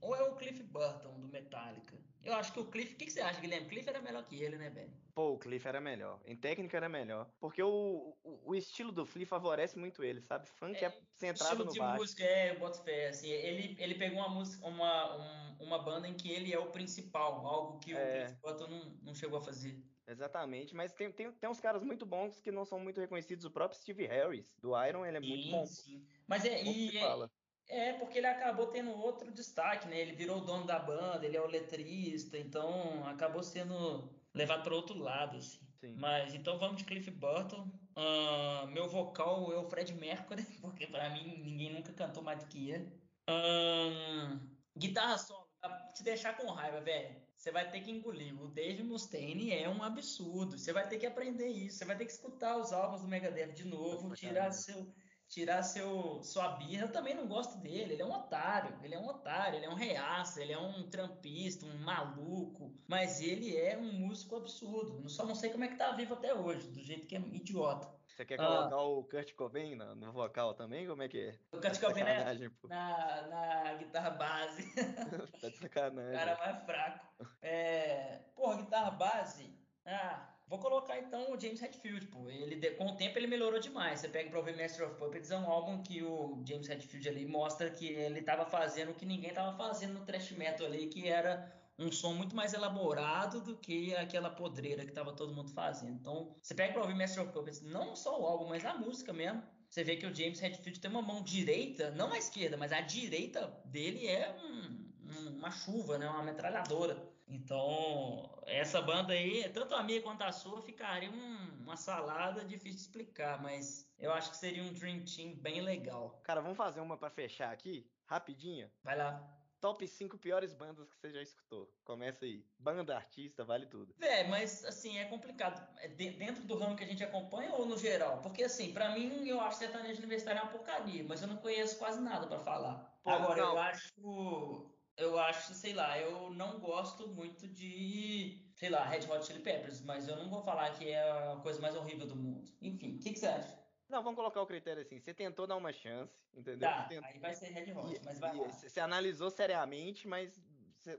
[0.00, 1.98] ou é o Cliff Burton, do Metallica?
[2.24, 2.94] Eu acho que o Cliff.
[2.94, 3.68] O que, que você acha, Guilherme?
[3.68, 4.90] Cliff era melhor que ele, né, velho?
[5.14, 6.20] Pô, o Cliff era melhor.
[6.26, 7.30] Em técnica era melhor.
[7.38, 10.48] Porque o, o, o estilo do Flea favorece muito ele, sabe?
[10.48, 12.02] Funk é, é centrado no de baixo.
[12.02, 13.08] música, é, eu boto fé.
[13.08, 16.70] Assim, ele, ele pegou uma música, uma, um, uma banda em que ele é o
[16.70, 17.96] principal, algo que é.
[17.96, 19.80] o Cliff Button não, não chegou a fazer.
[20.06, 23.44] Exatamente, mas tem, tem, tem uns caras muito bons que não são muito reconhecidos.
[23.44, 25.66] O próprio Steve Harris, do Iron, ele é sim, muito bom.
[25.66, 26.06] Sim.
[26.26, 27.28] Mas é, e, é,
[27.68, 29.98] é, porque ele acabou tendo outro destaque, né?
[29.98, 34.74] Ele virou o dono da banda, ele é o letrista, então acabou sendo levado para
[34.74, 35.60] outro lado, assim.
[35.80, 35.96] Sim.
[35.98, 37.70] Mas então vamos de Cliff Burton.
[37.96, 42.46] Uh, meu vocal é o Fred Mercury, porque para mim ninguém nunca cantou mais do
[42.46, 42.92] que ele.
[43.28, 44.40] Uh,
[44.76, 47.22] guitarra solo, pra te deixar com raiva, velho.
[47.36, 48.40] Você vai ter que engolir.
[48.40, 50.56] O Dave Mustaine é um absurdo.
[50.56, 51.78] Você vai ter que aprender isso.
[51.78, 54.90] Você vai ter que escutar os álbuns do Megadeth de novo, tirar seu
[55.34, 57.94] tirar seu, sua birra, eu também não gosto dele.
[57.94, 60.88] Ele é um otário, ele é um otário, ele é um reaça, ele é um
[60.88, 62.72] trampista, um maluco.
[62.86, 65.02] Mas ele é um músico absurdo.
[65.02, 67.18] Eu só não sei como é que tá vivo até hoje, do jeito que é
[67.18, 67.92] idiota.
[68.06, 70.86] Você quer colocar ah, o Kurt Cobain no, no, vocal também?
[70.86, 71.38] Como é que é?
[71.50, 74.72] O Kurt Cobain é na, na guitarra base.
[75.40, 76.14] tá de sacanagem.
[76.14, 77.26] O cara mais fraco.
[77.42, 79.52] É, porra, guitarra base.
[79.84, 82.28] Ah, Vou colocar então o James Hetfield, pô.
[82.28, 84.00] Ele, com o tempo ele melhorou demais.
[84.00, 87.26] Você pega pra ouvir Master of Puppets, é um álbum que o James Hetfield ali
[87.26, 91.08] mostra que ele tava fazendo o que ninguém tava fazendo no thrash metal ali, que
[91.08, 95.94] era um som muito mais elaborado do que aquela podreira que tava todo mundo fazendo.
[95.94, 99.12] Então, você pega pra ouvir Master of Puppets, não só o álbum, mas a música
[99.12, 99.42] mesmo.
[99.68, 102.80] Você vê que o James Hetfield tem uma mão direita, não a esquerda, mas a
[102.80, 106.08] direita dele é um, uma chuva, né?
[106.08, 107.12] Uma metralhadora.
[107.26, 112.76] Então, essa banda aí, tanto a minha quanto a sua, ficaria um, uma salada difícil
[112.76, 116.20] de explicar, mas eu acho que seria um Dream Team bem legal.
[116.22, 118.70] Cara, vamos fazer uma para fechar aqui, rapidinho?
[118.82, 119.40] Vai lá.
[119.60, 121.74] Top 5 piores bandas que você já escutou.
[121.84, 122.44] Começa aí.
[122.58, 123.94] Banda, artista, vale tudo.
[123.98, 125.66] É, mas assim, é complicado.
[125.78, 128.20] É dentro do ramo que a gente acompanha ou no geral?
[128.20, 131.78] Porque assim, para mim, eu acho sertanejo universitário é uma porcaria, mas eu não conheço
[131.78, 133.00] quase nada para falar.
[133.02, 133.52] Pô, Agora, não.
[133.52, 139.26] eu acho eu acho, sei lá, eu não gosto muito de, sei lá, Red Hot
[139.26, 142.48] Chili Peppers, mas eu não vou falar que é a coisa mais horrível do mundo.
[142.62, 143.58] Enfim, o que, que, você acha?
[143.88, 144.98] Não, vamos colocar o critério assim.
[144.98, 146.68] Você tentou dar uma chance, entendeu?
[146.68, 147.08] Tá, tentou...
[147.08, 148.48] aí vai ser Red Hot, mas vai lá.
[148.48, 150.40] Você analisou seriamente, mas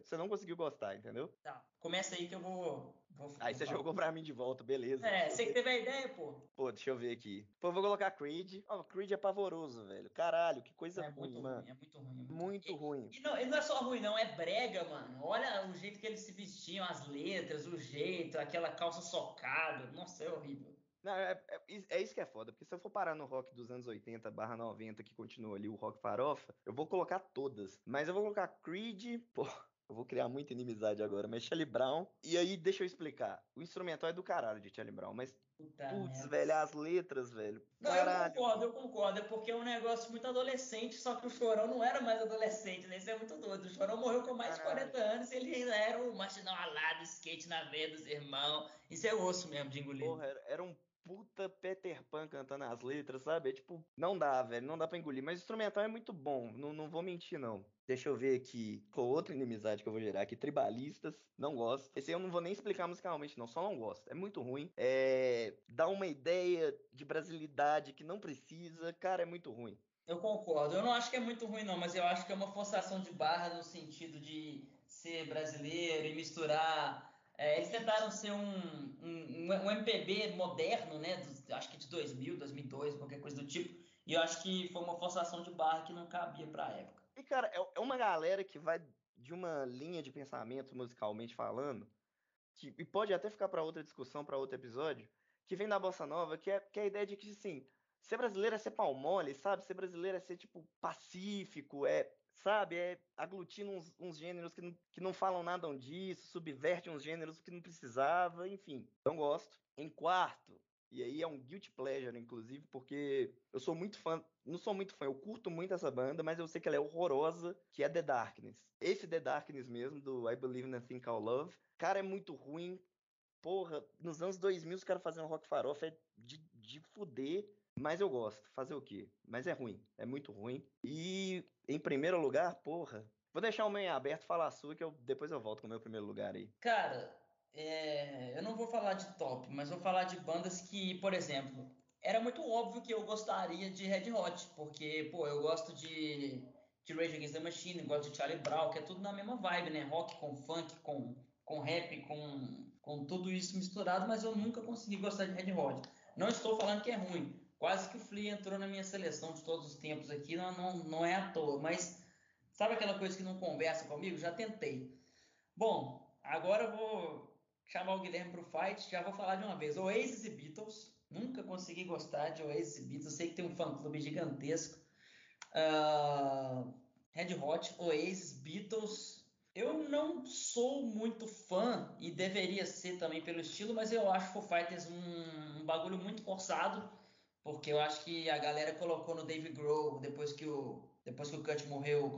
[0.03, 1.27] você não conseguiu gostar, entendeu?
[1.43, 2.93] Tá, começa aí que eu vou.
[3.17, 5.07] Vou aí você jogou pra mim de volta, beleza.
[5.07, 6.33] É, você que teve a ideia, pô.
[6.55, 7.47] Pô, deixa eu ver aqui.
[7.59, 8.63] Pô, vou colocar Creed.
[8.67, 10.09] Ó, oh, Creed é pavoroso, velho.
[10.11, 11.61] Caralho, que coisa é ruim, mano.
[11.61, 12.09] Ruim, é muito ruim.
[12.09, 13.09] É muito, muito e, ruim.
[13.11, 15.19] E não, e não é só ruim, não, é brega, mano.
[15.21, 19.91] Olha o jeito que eles se vestiam, as letras, o jeito, aquela calça socada.
[19.91, 20.75] Nossa, é horrível.
[21.05, 23.53] Não, é, é, é, isso que é foda, porque se eu for parar no rock
[23.53, 27.79] dos anos 80 barra 90, que continua ali o rock farofa, eu vou colocar todas.
[27.85, 29.47] Mas eu vou colocar Creed, pô,
[29.87, 32.07] eu vou criar muita inimizade agora, mas Charlie Brown.
[32.23, 33.41] E aí, deixa eu explicar.
[33.55, 35.35] O instrumental é do caralho de Charlie Brown, mas.
[35.57, 37.63] Puta putz, velho, as letras, velho.
[37.79, 38.33] Não, caralho.
[38.33, 39.19] eu concordo, eu concordo.
[39.19, 42.87] É porque é um negócio muito adolescente, só que o Chorão não era mais adolescente,
[42.87, 42.97] né?
[42.97, 43.63] Isso é muito doido.
[43.63, 44.87] O Chorão morreu com mais caralho.
[44.87, 48.69] de 40 anos e ele ainda era o machinão alado, skate na veia dos irmãos.
[48.89, 50.05] Isso é osso mesmo de engolir.
[50.05, 50.75] Porra, era, era um
[51.05, 53.49] puta Peter Pan cantando as letras, sabe?
[53.49, 55.23] É tipo, não dá, velho, não dá pra engolir.
[55.23, 57.65] Mas o instrumental é muito bom, não, não vou mentir, não.
[57.87, 60.35] Deixa eu ver aqui com outra inimizade que eu vou gerar aqui.
[60.35, 61.91] Tribalistas, não gosto.
[61.95, 64.09] Esse eu não vou nem explicar musicalmente, não, só não gosto.
[64.09, 64.71] É muito ruim.
[64.75, 65.53] É...
[65.67, 68.91] Dá uma ideia de brasilidade que não precisa.
[68.93, 69.77] Cara, é muito ruim.
[70.07, 70.75] Eu concordo.
[70.75, 73.01] Eu não acho que é muito ruim, não, mas eu acho que é uma forçação
[73.01, 77.04] de barra no sentido de ser brasileiro e misturar
[77.37, 81.21] é, eles tentaram ser um, um, um, MPB moderno, né?
[81.51, 83.83] Acho que de 2000, 2002, qualquer coisa do tipo.
[84.05, 87.03] E eu acho que foi uma forçação de barra que não cabia pra época.
[87.15, 88.81] E, cara, é, é uma galera que vai
[89.17, 91.87] de uma linha de pensamento musicalmente falando,
[92.53, 95.07] que, e pode até ficar para outra discussão, para outro episódio,
[95.47, 97.65] que vem da bossa nova, que é, que é a ideia de que, assim,
[98.01, 99.63] ser brasileiro é ser pau mole, sabe?
[99.63, 102.75] Ser brasileiro é ser, tipo, pacífico, é sabe?
[102.75, 107.41] É, aglutina uns, uns gêneros que não, que não falam nada disso, subverte uns gêneros
[107.41, 108.87] que não precisava, enfim.
[109.05, 109.59] Não gosto.
[109.77, 110.59] Em quarto,
[110.91, 114.95] e aí é um guilty pleasure, inclusive, porque eu sou muito fã, não sou muito
[114.95, 117.89] fã, eu curto muito essa banda, mas eu sei que ela é horrorosa, que é
[117.89, 118.65] The Darkness.
[118.79, 122.79] Esse The Darkness mesmo, do I Believe in a Called Love, cara, é muito ruim.
[123.41, 127.45] Porra, nos anos 2000 os caras fazendo rock farofa é de, de fuder.
[127.79, 128.49] Mas eu gosto.
[128.53, 129.09] Fazer o quê?
[129.27, 129.83] Mas é ruim.
[129.97, 130.65] É muito ruim.
[130.83, 133.09] E em primeiro lugar, porra.
[133.33, 135.69] Vou deixar o meio aberto falar a sua, que eu, depois eu volto com o
[135.69, 136.49] meu primeiro lugar aí.
[136.61, 137.13] Cara,
[137.53, 141.69] é, eu não vou falar de top, mas vou falar de bandas que, por exemplo,
[142.01, 146.41] era muito óbvio que eu gostaria de Red Hot, porque, pô, eu gosto de
[146.85, 149.71] de Rage Against the Machine, gosto de Charlie Brown, que é tudo na mesma vibe,
[149.71, 149.83] né?
[149.83, 154.97] Rock com funk, com, com rap, com, com tudo isso misturado, mas eu nunca consegui
[154.97, 155.81] gostar de Red Hot.
[156.15, 157.33] Não estou falando que é ruim.
[157.57, 160.77] Quase que o Flea entrou na minha seleção de todos os tempos aqui, não, não,
[160.85, 162.03] não é à toa, mas
[162.51, 164.17] sabe aquela coisa que não conversa comigo?
[164.17, 164.93] Já tentei.
[165.55, 169.55] Bom, agora eu vou chamar o Guilherme para o fight, já vou falar de uma
[169.55, 169.77] vez.
[169.77, 173.99] Oasis e Beatles, nunca consegui gostar de Oasis e Beatles, sei que tem um fã-clube
[173.99, 174.77] gigantesco.
[175.53, 176.73] Uh,
[177.11, 179.23] Red Hot, Oasis, Beatles.
[179.55, 184.41] Eu não sou muito fã e deveria ser também pelo estilo, mas eu acho Foo
[184.41, 186.91] Fighters um, um bagulho muito forçado,
[187.45, 191.35] porque eu acho que a galera colocou no Dave Grohl depois que o depois que
[191.35, 192.09] o Kurt morreu,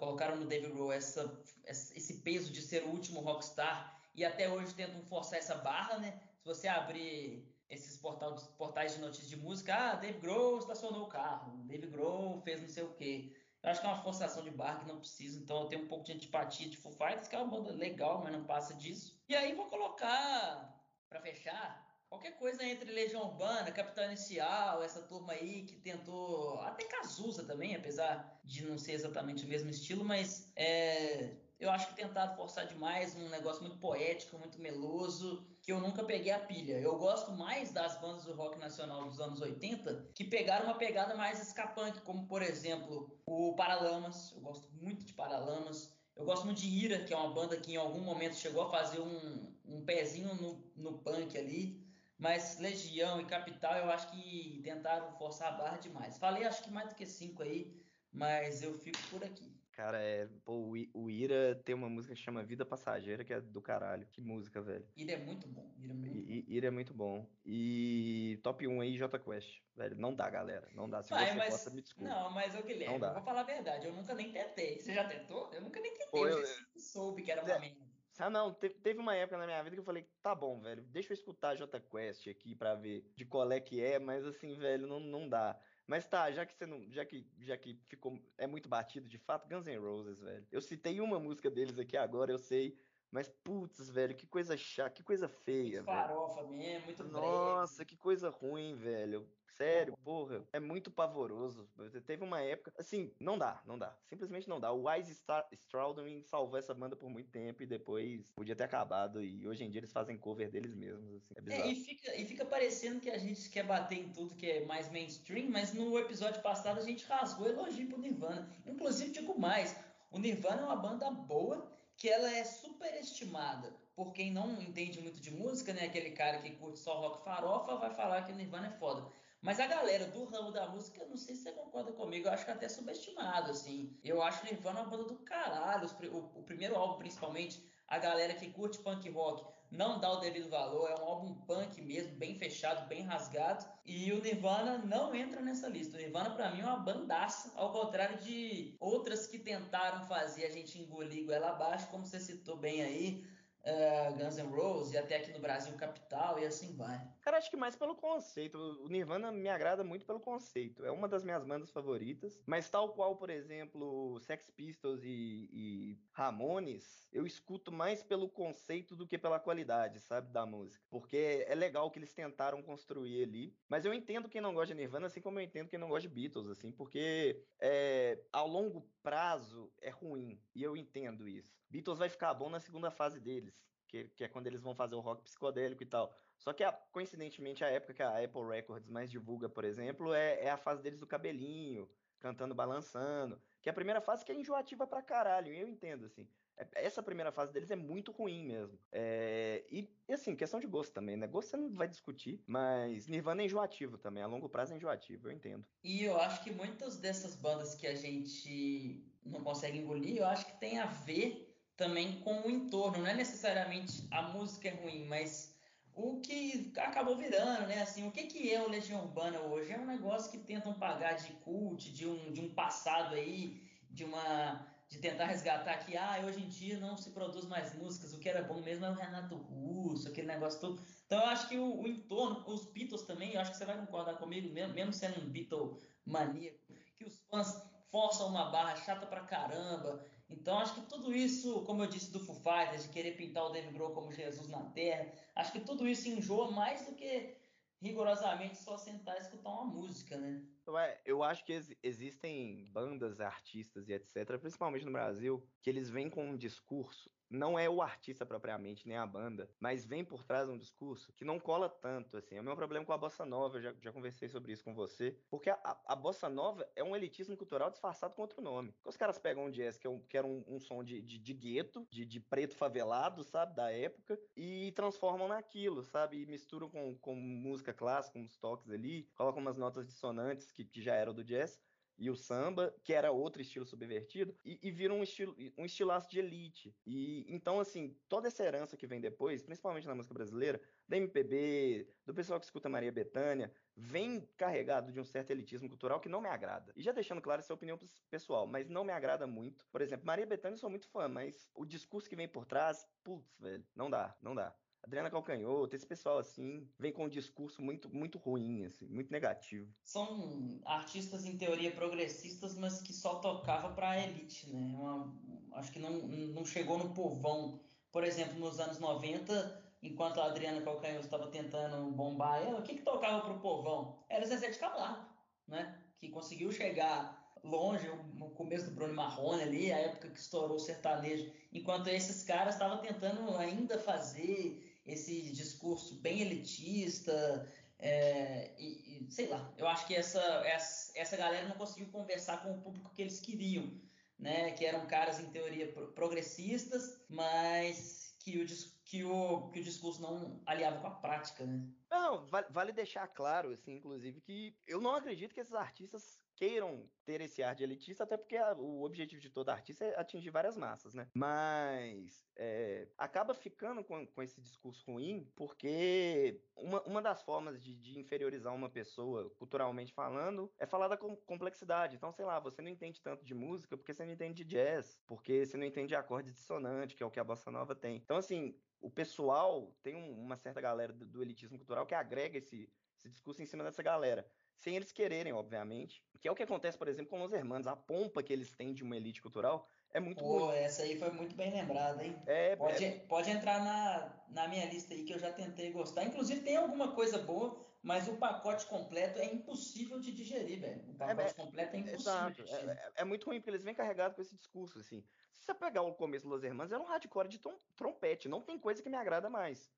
[0.00, 4.74] colocaram no Dave Grohl essa, esse peso de ser o último rockstar e até hoje
[4.74, 6.20] tentam forçar essa barra, né?
[6.40, 11.08] Se você abrir esses portal, portais de notícias de música, ah, Dave Grohl estacionou o
[11.08, 13.32] carro, Dave Grohl fez não sei o quê.
[13.62, 15.88] Eu acho que é uma forçação de barra que não precisa, então eu tenho um
[15.88, 19.16] pouco de antipatia de Foo Fighters, que é uma banda legal, mas não passa disso.
[19.28, 25.32] E aí vou colocar, para fechar, qualquer coisa entre Legião Urbana, Capital Inicial, essa turma
[25.32, 30.52] aí que tentou, até Cazuza também, apesar de não ser exatamente o mesmo estilo, mas
[30.54, 35.80] é, eu acho que tentaram forçar demais, um negócio muito poético, muito meloso, que eu
[35.80, 36.78] nunca peguei a pilha.
[36.78, 41.14] Eu gosto mais das bandas do rock nacional dos anos 80, que pegaram uma pegada
[41.14, 44.32] mais escapante, como por exemplo o Paralamas.
[44.32, 45.90] Eu gosto muito de Paralamas.
[46.14, 48.70] Eu gosto muito de Ira, que é uma banda que em algum momento chegou a
[48.70, 51.81] fazer um, um pezinho no, no punk ali.
[52.22, 56.18] Mas Legião e Capital eu acho que tentaram forçar a barra demais.
[56.18, 57.76] Falei acho que mais do que cinco aí,
[58.12, 59.52] mas eu fico por aqui.
[59.72, 60.28] Cara, é.
[60.44, 64.06] Pô, o Ira tem uma música que chama Vida Passageira, que é do caralho.
[64.06, 64.86] Que música, velho.
[64.94, 65.74] Ira é muito bom.
[65.76, 67.26] Ira é muito, I, Ira é muito bom.
[67.44, 69.60] E top 1 aí, J Quest.
[69.74, 70.68] Velho, não dá, galera.
[70.74, 71.02] Não dá.
[71.02, 71.50] Se Vai, você mas...
[71.50, 72.08] gosta, me desculpa.
[72.08, 73.86] Não, mas o Guilherme, eu vou falar a verdade.
[73.86, 74.78] Eu nunca nem tentei.
[74.78, 75.52] Você já tentou?
[75.52, 76.06] Eu nunca nem tentei.
[76.10, 76.46] Pô, eu, eu
[76.80, 77.91] soube que era uma merda.
[78.22, 81.12] Ah, não, teve uma época na minha vida que eu falei, tá bom, velho, deixa
[81.12, 84.86] eu escutar J Quest aqui pra ver de qual é que é, mas assim, velho,
[84.86, 85.58] não, não dá.
[85.88, 89.18] Mas tá, já que você não, já que já que ficou é muito batido de
[89.18, 90.46] fato, Guns N' Roses, velho.
[90.52, 92.78] Eu citei uma música deles aqui agora, eu sei,
[93.10, 97.86] mas putz, velho, que coisa chata, que coisa feia, muito farofa mesmo, muito Nossa, breve.
[97.86, 99.28] que coisa ruim, velho.
[99.62, 101.68] Sério, porra, é muito pavoroso.
[102.04, 103.96] Teve uma época, assim, não dá, não dá.
[104.08, 104.72] Simplesmente não dá.
[104.72, 105.16] O Wise
[105.52, 109.22] Strawdon salvou essa banda por muito tempo e depois podia ter acabado.
[109.22, 111.34] E hoje em dia eles fazem cover deles mesmos, assim.
[111.36, 111.62] É, bizarro.
[111.62, 114.64] É, e, fica, e fica parecendo que a gente quer bater em tudo que é
[114.64, 118.50] mais mainstream, mas no episódio passado a gente rasgou elogio pro Nirvana.
[118.66, 119.76] Inclusive, digo mais,
[120.10, 125.20] o Nirvana é uma banda boa que ela é superestimada por quem não entende muito
[125.20, 125.84] de música, né?
[125.84, 129.06] Aquele cara que curte só rock farofa vai falar que o Nirvana é foda.
[129.42, 132.44] Mas a galera do ramo da música, não sei se você concorda comigo, eu acho
[132.44, 133.98] que é até subestimado, assim.
[134.04, 135.88] Eu acho Nirvana uma banda do caralho.
[136.12, 140.48] O, o primeiro álbum, principalmente, a galera que curte punk rock não dá o devido
[140.48, 140.88] valor.
[140.88, 143.66] É um álbum punk mesmo, bem fechado, bem rasgado.
[143.84, 145.96] E o Nirvana não entra nessa lista.
[145.96, 150.50] O Nirvana, para mim, é uma bandaça, ao contrário de outras que tentaram fazer a
[150.50, 153.26] gente engolir ela abaixo, como você citou bem aí
[153.64, 157.00] uh, Guns N' Roses e até aqui no Brasil Capital e assim vai.
[157.20, 158.58] Cara, acho que mais pelo conceito.
[158.58, 160.84] O Nirvana me agrada muito pelo conceito.
[160.84, 162.42] É uma das minhas bandas favoritas.
[162.46, 168.96] Mas tal qual, por exemplo, Sex Pistols e, e Ramones, eu escuto mais pelo conceito
[168.96, 170.84] do que pela qualidade, sabe, da música.
[170.90, 173.56] Porque é legal que eles tentaram construir ali.
[173.68, 176.08] Mas eu entendo quem não gosta de Nirvana, assim como eu entendo quem não gosta
[176.08, 180.40] de Beatles, assim, porque é, ao longo prazo é ruim.
[180.54, 181.61] E eu entendo isso.
[181.72, 183.58] Beatles vai ficar bom na segunda fase deles.
[183.88, 186.14] Que, que, é quando eles vão fazer o rock psicodélico e tal.
[186.38, 190.44] Só que, a, coincidentemente, a época que a Apple Records mais divulga, por exemplo, é,
[190.44, 193.40] é, a fase deles do cabelinho, cantando, balançando.
[193.60, 196.26] Que é a primeira fase que é enjoativa pra caralho, e eu entendo, assim.
[196.56, 198.78] É, essa primeira fase deles é muito ruim mesmo.
[198.90, 201.26] É, e, e, assim, questão de gosto também, né?
[201.26, 205.28] Gosto você não vai discutir, mas Nirvana é enjoativo também, a longo prazo é enjoativo,
[205.28, 205.64] eu entendo.
[205.84, 210.46] E eu acho que muitas dessas bandas que a gente não consegue engolir, eu acho
[210.46, 211.51] que tem a ver
[211.82, 212.98] também com o entorno.
[212.98, 215.52] Não é necessariamente a música é ruim, mas
[215.94, 217.82] o que acabou virando, né?
[217.82, 219.72] Assim, o que, que é o Legião Urbana hoje?
[219.72, 223.60] É um negócio que tentam pagar de cult, de um, de um passado aí,
[223.90, 228.12] de uma de tentar resgatar que ah, hoje em dia não se produz mais músicas,
[228.12, 230.82] o que era bom mesmo é o Renato Russo, aquele negócio todo.
[231.06, 233.78] Então eu acho que o, o entorno, os Beatles também, eu acho que você vai
[233.78, 239.06] concordar comigo, mesmo, mesmo sendo um Beatle maníaco, que os fãs forçam uma barra chata
[239.06, 243.16] pra caramba, então acho que tudo isso, como eu disse do Foo Fighters, de querer
[243.16, 246.94] pintar o Dave Grohl como Jesus na Terra, acho que tudo isso enjoa mais do
[246.94, 247.36] que
[247.80, 250.44] rigorosamente só sentar e escutar uma música, né?
[250.68, 255.90] Ué, eu acho que ex existem bandas, artistas e etc., principalmente no Brasil, que eles
[255.90, 260.22] vêm com um discurso não é o artista propriamente, nem a banda, mas vem por
[260.22, 262.36] trás um discurso que não cola tanto, assim.
[262.36, 264.74] É o meu problema com a bossa nova, eu já, já conversei sobre isso com
[264.74, 268.74] você, porque a, a, bossa nova é um elitismo cultural disfarçado com outro nome.
[268.84, 271.18] Os caras pegam um jazz, que, é um, que era um, um som de, de,
[271.18, 276.68] de gueto, de, de, preto favelado, sabe, da época, e transformam naquilo, sabe, e misturam
[276.68, 281.14] com, com música clássica, uns toques ali, colocam umas notas dissonantes que, que já eram
[281.14, 281.58] do jazz,
[282.02, 286.10] e o samba, que era outro estilo subvertido, e, e vira um, estilo, um estilaço
[286.10, 286.76] de elite.
[286.84, 291.88] E então, assim, toda essa herança que vem depois, principalmente na música brasileira, da MPB,
[292.04, 296.20] do pessoal que escuta Maria Bethânia, vem carregado de um certo elitismo cultural que não
[296.20, 296.72] me agrada.
[296.74, 297.78] E já deixando claro essa opinião
[298.10, 299.64] pessoal, mas não me agrada muito.
[299.70, 302.84] Por exemplo, Maria Bethânia eu sou muito fã, mas o discurso que vem por trás,
[303.04, 304.56] putz, velho, não dá, não dá.
[304.82, 309.72] Adriana Calcanhoto, esse pessoal assim, vem com um discurso muito, muito ruim, assim, muito negativo.
[309.84, 314.58] São artistas em teoria progressistas, mas que só tocava para a elite, né?
[314.58, 315.14] Uma,
[315.52, 317.60] acho que não, não chegou no povão.
[317.92, 322.74] Por exemplo, nos anos 90, enquanto a Adriana Calcanhoto estava tentando bombar ela, o que,
[322.74, 323.98] que tocava para o povão?
[324.08, 325.06] Era Zezé de Camargo,
[325.46, 325.78] né?
[325.98, 330.60] Que conseguiu chegar longe, no começo do Bruno Marrone ali, a época que estourou o
[330.60, 339.12] sertanejo, enquanto esses caras estavam tentando ainda fazer esse discurso bem elitista, é, e, e,
[339.12, 342.92] sei lá, eu acho que essa, essa, essa galera não conseguiu conversar com o público
[342.94, 343.80] que eles queriam,
[344.16, 344.52] né?
[344.52, 348.46] Que eram caras, em teoria, progressistas, mas que o,
[348.84, 351.68] que o, que o discurso não aliava com a prática, né?
[351.90, 357.20] Não, vale, deixar claro, assim, inclusive, que eu não acredito que esses artistas queiram ter
[357.20, 360.56] esse ar de elitista, até porque a, o objetivo de todo artista é atingir várias
[360.56, 361.06] massas, né?
[361.14, 367.76] Mas é, acaba ficando com, com, esse discurso ruim, porque uma, uma das formas de,
[367.76, 371.94] de, inferiorizar uma pessoa, culturalmente falando, é falar da complexidade.
[371.94, 374.98] Então, sei lá, você não entende tanto de música porque você não entende de jazz,
[375.06, 377.98] porque você não entende de acorde dissonante, que é o que a bossa nova tem.
[377.98, 382.38] Então, assim, o pessoal tem um, uma certa galera do, do elitismo cultural que agrega
[382.38, 386.02] esse, esse discurso em cima dessa galera sem eles quererem, obviamente.
[386.20, 387.66] Que é o que acontece, por exemplo, com os hermanos.
[387.66, 390.56] A pompa que eles têm de uma elite cultural é muito Pô, ruim.
[390.56, 392.16] essa aí foi muito bem lembrada, hein?
[392.26, 392.98] É, pode, é...
[393.00, 396.04] pode entrar na, na minha lista aí que eu já tentei gostar.
[396.04, 400.82] Inclusive tem alguma coisa boa, mas o pacote completo é impossível de digerir, velho.
[400.88, 402.00] O pacote é, completo é impossível.
[402.00, 402.44] Exato.
[402.48, 405.04] É, é, é, muito ruim porque eles vêm carregados com esse discurso, assim.
[405.32, 407.40] Se você pegar o começo dos Los Hermanos, era um hardcore de
[407.76, 408.28] trompete.
[408.28, 409.70] Não tem coisa que me agrada mais.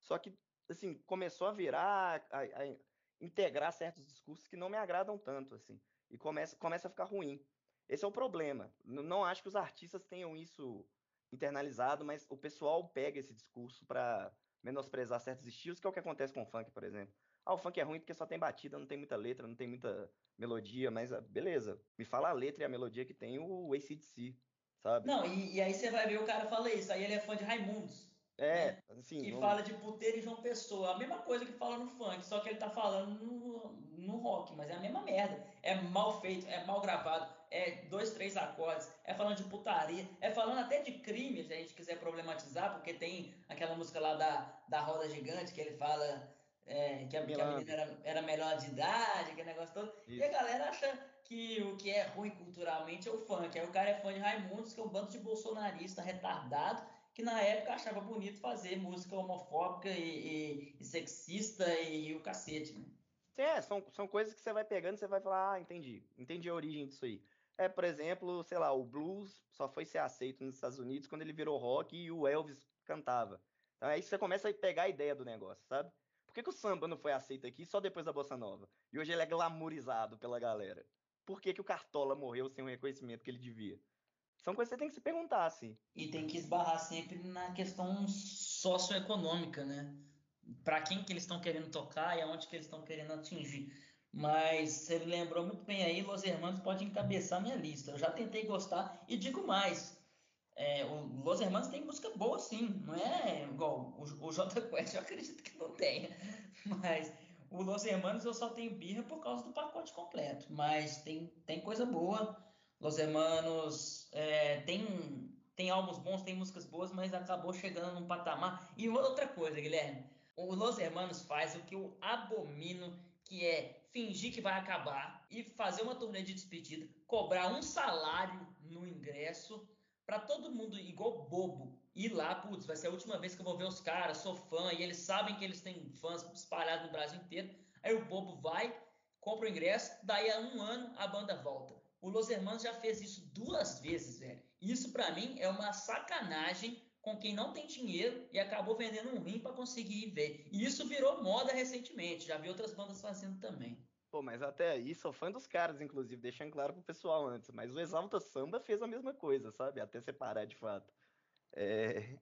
[0.00, 0.36] Só que,
[0.68, 2.26] assim, começou a virar...
[2.30, 2.91] A, a,
[3.22, 7.40] integrar certos discursos que não me agradam tanto, assim, e começa, começa a ficar ruim.
[7.88, 8.74] Esse é o problema.
[8.84, 10.84] Não acho que os artistas tenham isso
[11.32, 15.98] internalizado, mas o pessoal pega esse discurso para menosprezar certos estilos, que é o que
[15.98, 17.14] acontece com o funk, por exemplo.
[17.44, 19.66] Ah, o funk é ruim porque só tem batida, não tem muita letra, não tem
[19.66, 21.80] muita melodia, mas ah, beleza.
[21.96, 24.36] Me fala a letra e a melodia que tem o ACDC,
[24.78, 25.06] sabe?
[25.06, 27.36] Não, e, e aí você vai ver o cara fala isso, aí ele é fã
[27.36, 28.11] de Raimundos.
[28.38, 28.78] É, né?
[28.98, 29.22] assim.
[29.22, 29.46] Que vamos...
[29.46, 30.92] fala de puteiro e João Pessoa.
[30.92, 34.54] A mesma coisa que fala no funk, só que ele tá falando no, no rock,
[34.56, 35.44] mas é a mesma merda.
[35.62, 40.30] É mal feito, é mal gravado, é dois, três acordes, é falando de putaria, é
[40.30, 44.60] falando até de crime, se a gente quiser problematizar, porque tem aquela música lá da,
[44.68, 46.30] da Roda Gigante que ele fala.
[46.64, 49.92] É, que, a, que, a, menina era, era melhor de idade, aquele negócio todo.
[50.06, 50.20] Isso.
[50.20, 53.58] E a galera acha que o que é ruim culturalmente é o funk.
[53.58, 56.82] Aí o cara é fã de Raimundos, que é um bando de bolsonarista retardado,
[57.14, 62.72] que na época achava bonito fazer música homofóbica e, e, e sexista e, o cacete,
[62.74, 62.86] né?
[63.36, 66.48] É, são, são coisas que você vai pegando e você vai falar, ah, entendi, entendi
[66.48, 67.22] a origem disso aí.
[67.56, 71.22] É, por exemplo, sei lá, o blues só foi ser aceito nos Estados Unidos quando
[71.22, 73.42] ele virou rock e o Elvis cantava.
[73.76, 75.90] Então aí você começa a pegar a ideia do negócio, sabe?
[76.26, 78.68] Por que, que o samba não foi aceito aqui só depois da Bossa Nova?
[78.90, 80.84] E hoje ele é glamourizado pela galera.
[81.26, 83.78] Por que, que o Cartola morreu sem o reconhecimento que ele devia?
[84.42, 85.76] São coisas que você tem que se perguntar, assim.
[85.94, 89.94] E tem que esbarrar sempre na questão socioeconômica, né?
[90.64, 93.72] Para quem que eles estão querendo tocar e aonde que eles estão querendo atingir.
[94.12, 97.92] Mas você lembrou muito bem aí, Los Hermanos pode encabeçar minha lista.
[97.92, 99.96] Eu já tentei gostar e digo mais.
[100.56, 102.82] É, o Los Hermanos tem música boa, sim.
[102.84, 106.10] Não é igual o, o J Quest, eu acredito que não tenha.
[106.66, 107.12] Mas
[107.48, 110.46] o Los Hermanos eu só tenho birra por causa do pacote completo.
[110.50, 112.36] Mas tem, tem coisa boa.
[112.82, 118.72] Los Hermanos é, tem, tem álbuns bons, tem músicas boas, mas acabou chegando num patamar.
[118.76, 120.04] E outra coisa, Guilherme,
[120.34, 125.44] o Los Hermanos faz o que eu abomino, que é fingir que vai acabar e
[125.44, 129.64] fazer uma turnê de despedida, cobrar um salário no ingresso
[130.04, 133.44] para todo mundo igual bobo ir lá, putz, vai ser a última vez que eu
[133.44, 136.92] vou ver os caras, sou fã, e eles sabem que eles têm fãs espalhados no
[136.92, 137.54] Brasil inteiro.
[137.80, 138.76] Aí o bobo vai,
[139.20, 141.81] compra o ingresso, daí a um ano a banda volta.
[142.02, 144.42] O Los Hermanos já fez isso duas vezes, velho.
[144.60, 149.22] Isso para mim é uma sacanagem com quem não tem dinheiro e acabou vendendo um
[149.22, 150.48] rim para conseguir ir ver.
[150.50, 153.78] E isso virou moda recentemente, já vi outras bandas fazendo também.
[154.10, 157.50] Pô, mas até aí sou fã dos caras, inclusive, deixando claro pro pessoal antes.
[157.50, 159.80] Mas o Exalta Samba fez a mesma coisa, sabe?
[159.80, 160.92] Até separar de fato.
[161.52, 162.18] É...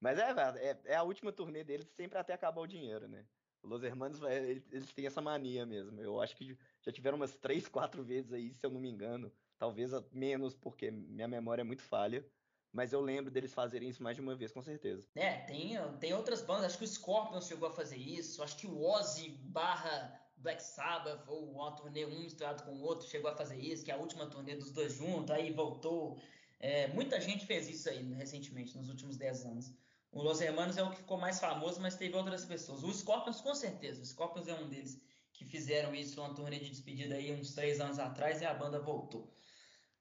[0.00, 3.26] Mas é, é, é a última turnê deles sempre até acabar o dinheiro, né?
[3.62, 6.00] Los Hermanos, eles têm essa mania mesmo.
[6.00, 6.56] Eu acho que
[6.88, 9.30] já tiveram umas três, quatro vezes aí, se eu não me engano.
[9.58, 12.24] Talvez menos, porque minha memória é muito falha.
[12.72, 15.06] Mas eu lembro deles fazerem isso mais de uma vez, com certeza.
[15.14, 16.66] É, tem, tem outras bandas.
[16.66, 18.42] Acho que o Scorpions chegou a fazer isso.
[18.42, 23.08] Acho que o Ozzy barra Black Sabbath, ou uma turnê um misturado com o outro,
[23.08, 26.18] chegou a fazer isso, que é a última turnê dos dois juntos, aí voltou.
[26.60, 29.74] É, muita gente fez isso aí recentemente, nos últimos 10 anos.
[30.10, 32.82] O Los Hermanos é o que ficou mais famoso, mas teve outras pessoas.
[32.82, 34.00] O Scorpions, com certeza.
[34.00, 35.00] O Scorpions é um deles
[35.38, 38.80] que fizeram isso, uma turnê de despedida aí uns três anos atrás, e a banda
[38.80, 39.32] voltou.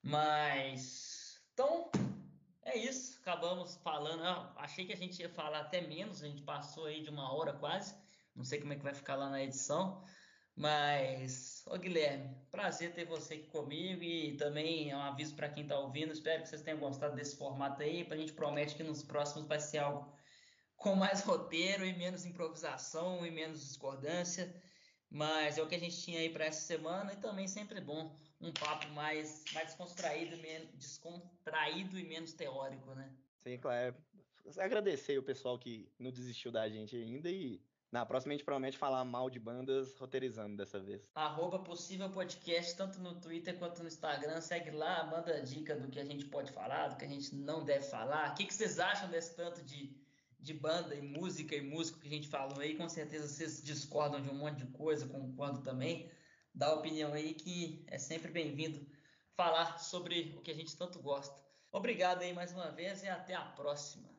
[0.01, 1.39] Mas.
[1.53, 1.91] Então,
[2.63, 3.19] é isso.
[3.21, 4.23] Acabamos falando.
[4.23, 7.31] Eu achei que a gente ia falar até menos, a gente passou aí de uma
[7.31, 7.95] hora quase.
[8.35, 10.03] Não sei como é que vai ficar lá na edição.
[10.55, 15.61] Mas, ô Guilherme, prazer ter você aqui comigo e também é um aviso para quem
[15.61, 16.11] está ouvindo.
[16.11, 18.07] Espero que vocês tenham gostado desse formato aí.
[18.09, 20.11] A gente promete que nos próximos vai ser algo
[20.75, 24.51] com mais roteiro e menos improvisação e menos discordância.
[25.09, 28.13] Mas é o que a gente tinha aí para essa semana e também sempre bom
[28.41, 30.37] um papo mais, mais descontraído,
[30.75, 33.09] descontraído e menos teórico, né?
[33.43, 33.95] Sim, claro.
[34.57, 38.77] Agradecer o pessoal que não desistiu da gente ainda e na próxima a gente promete
[38.77, 41.09] falar mal de bandas roteirizando dessa vez.
[41.15, 44.41] Arroba possível podcast, tanto no Twitter quanto no Instagram.
[44.41, 47.63] Segue lá, manda dica do que a gente pode falar, do que a gente não
[47.63, 48.31] deve falar.
[48.31, 49.95] O que, que vocês acham desse tanto de,
[50.39, 52.75] de banda e música e músico que a gente falou aí?
[52.75, 56.11] Com certeza vocês discordam de um monte de coisa, concordo também.
[56.53, 58.85] Dá opinião aí que é sempre bem-vindo
[59.35, 61.39] falar sobre o que a gente tanto gosta.
[61.71, 64.16] Obrigado aí mais uma vez e até a próxima.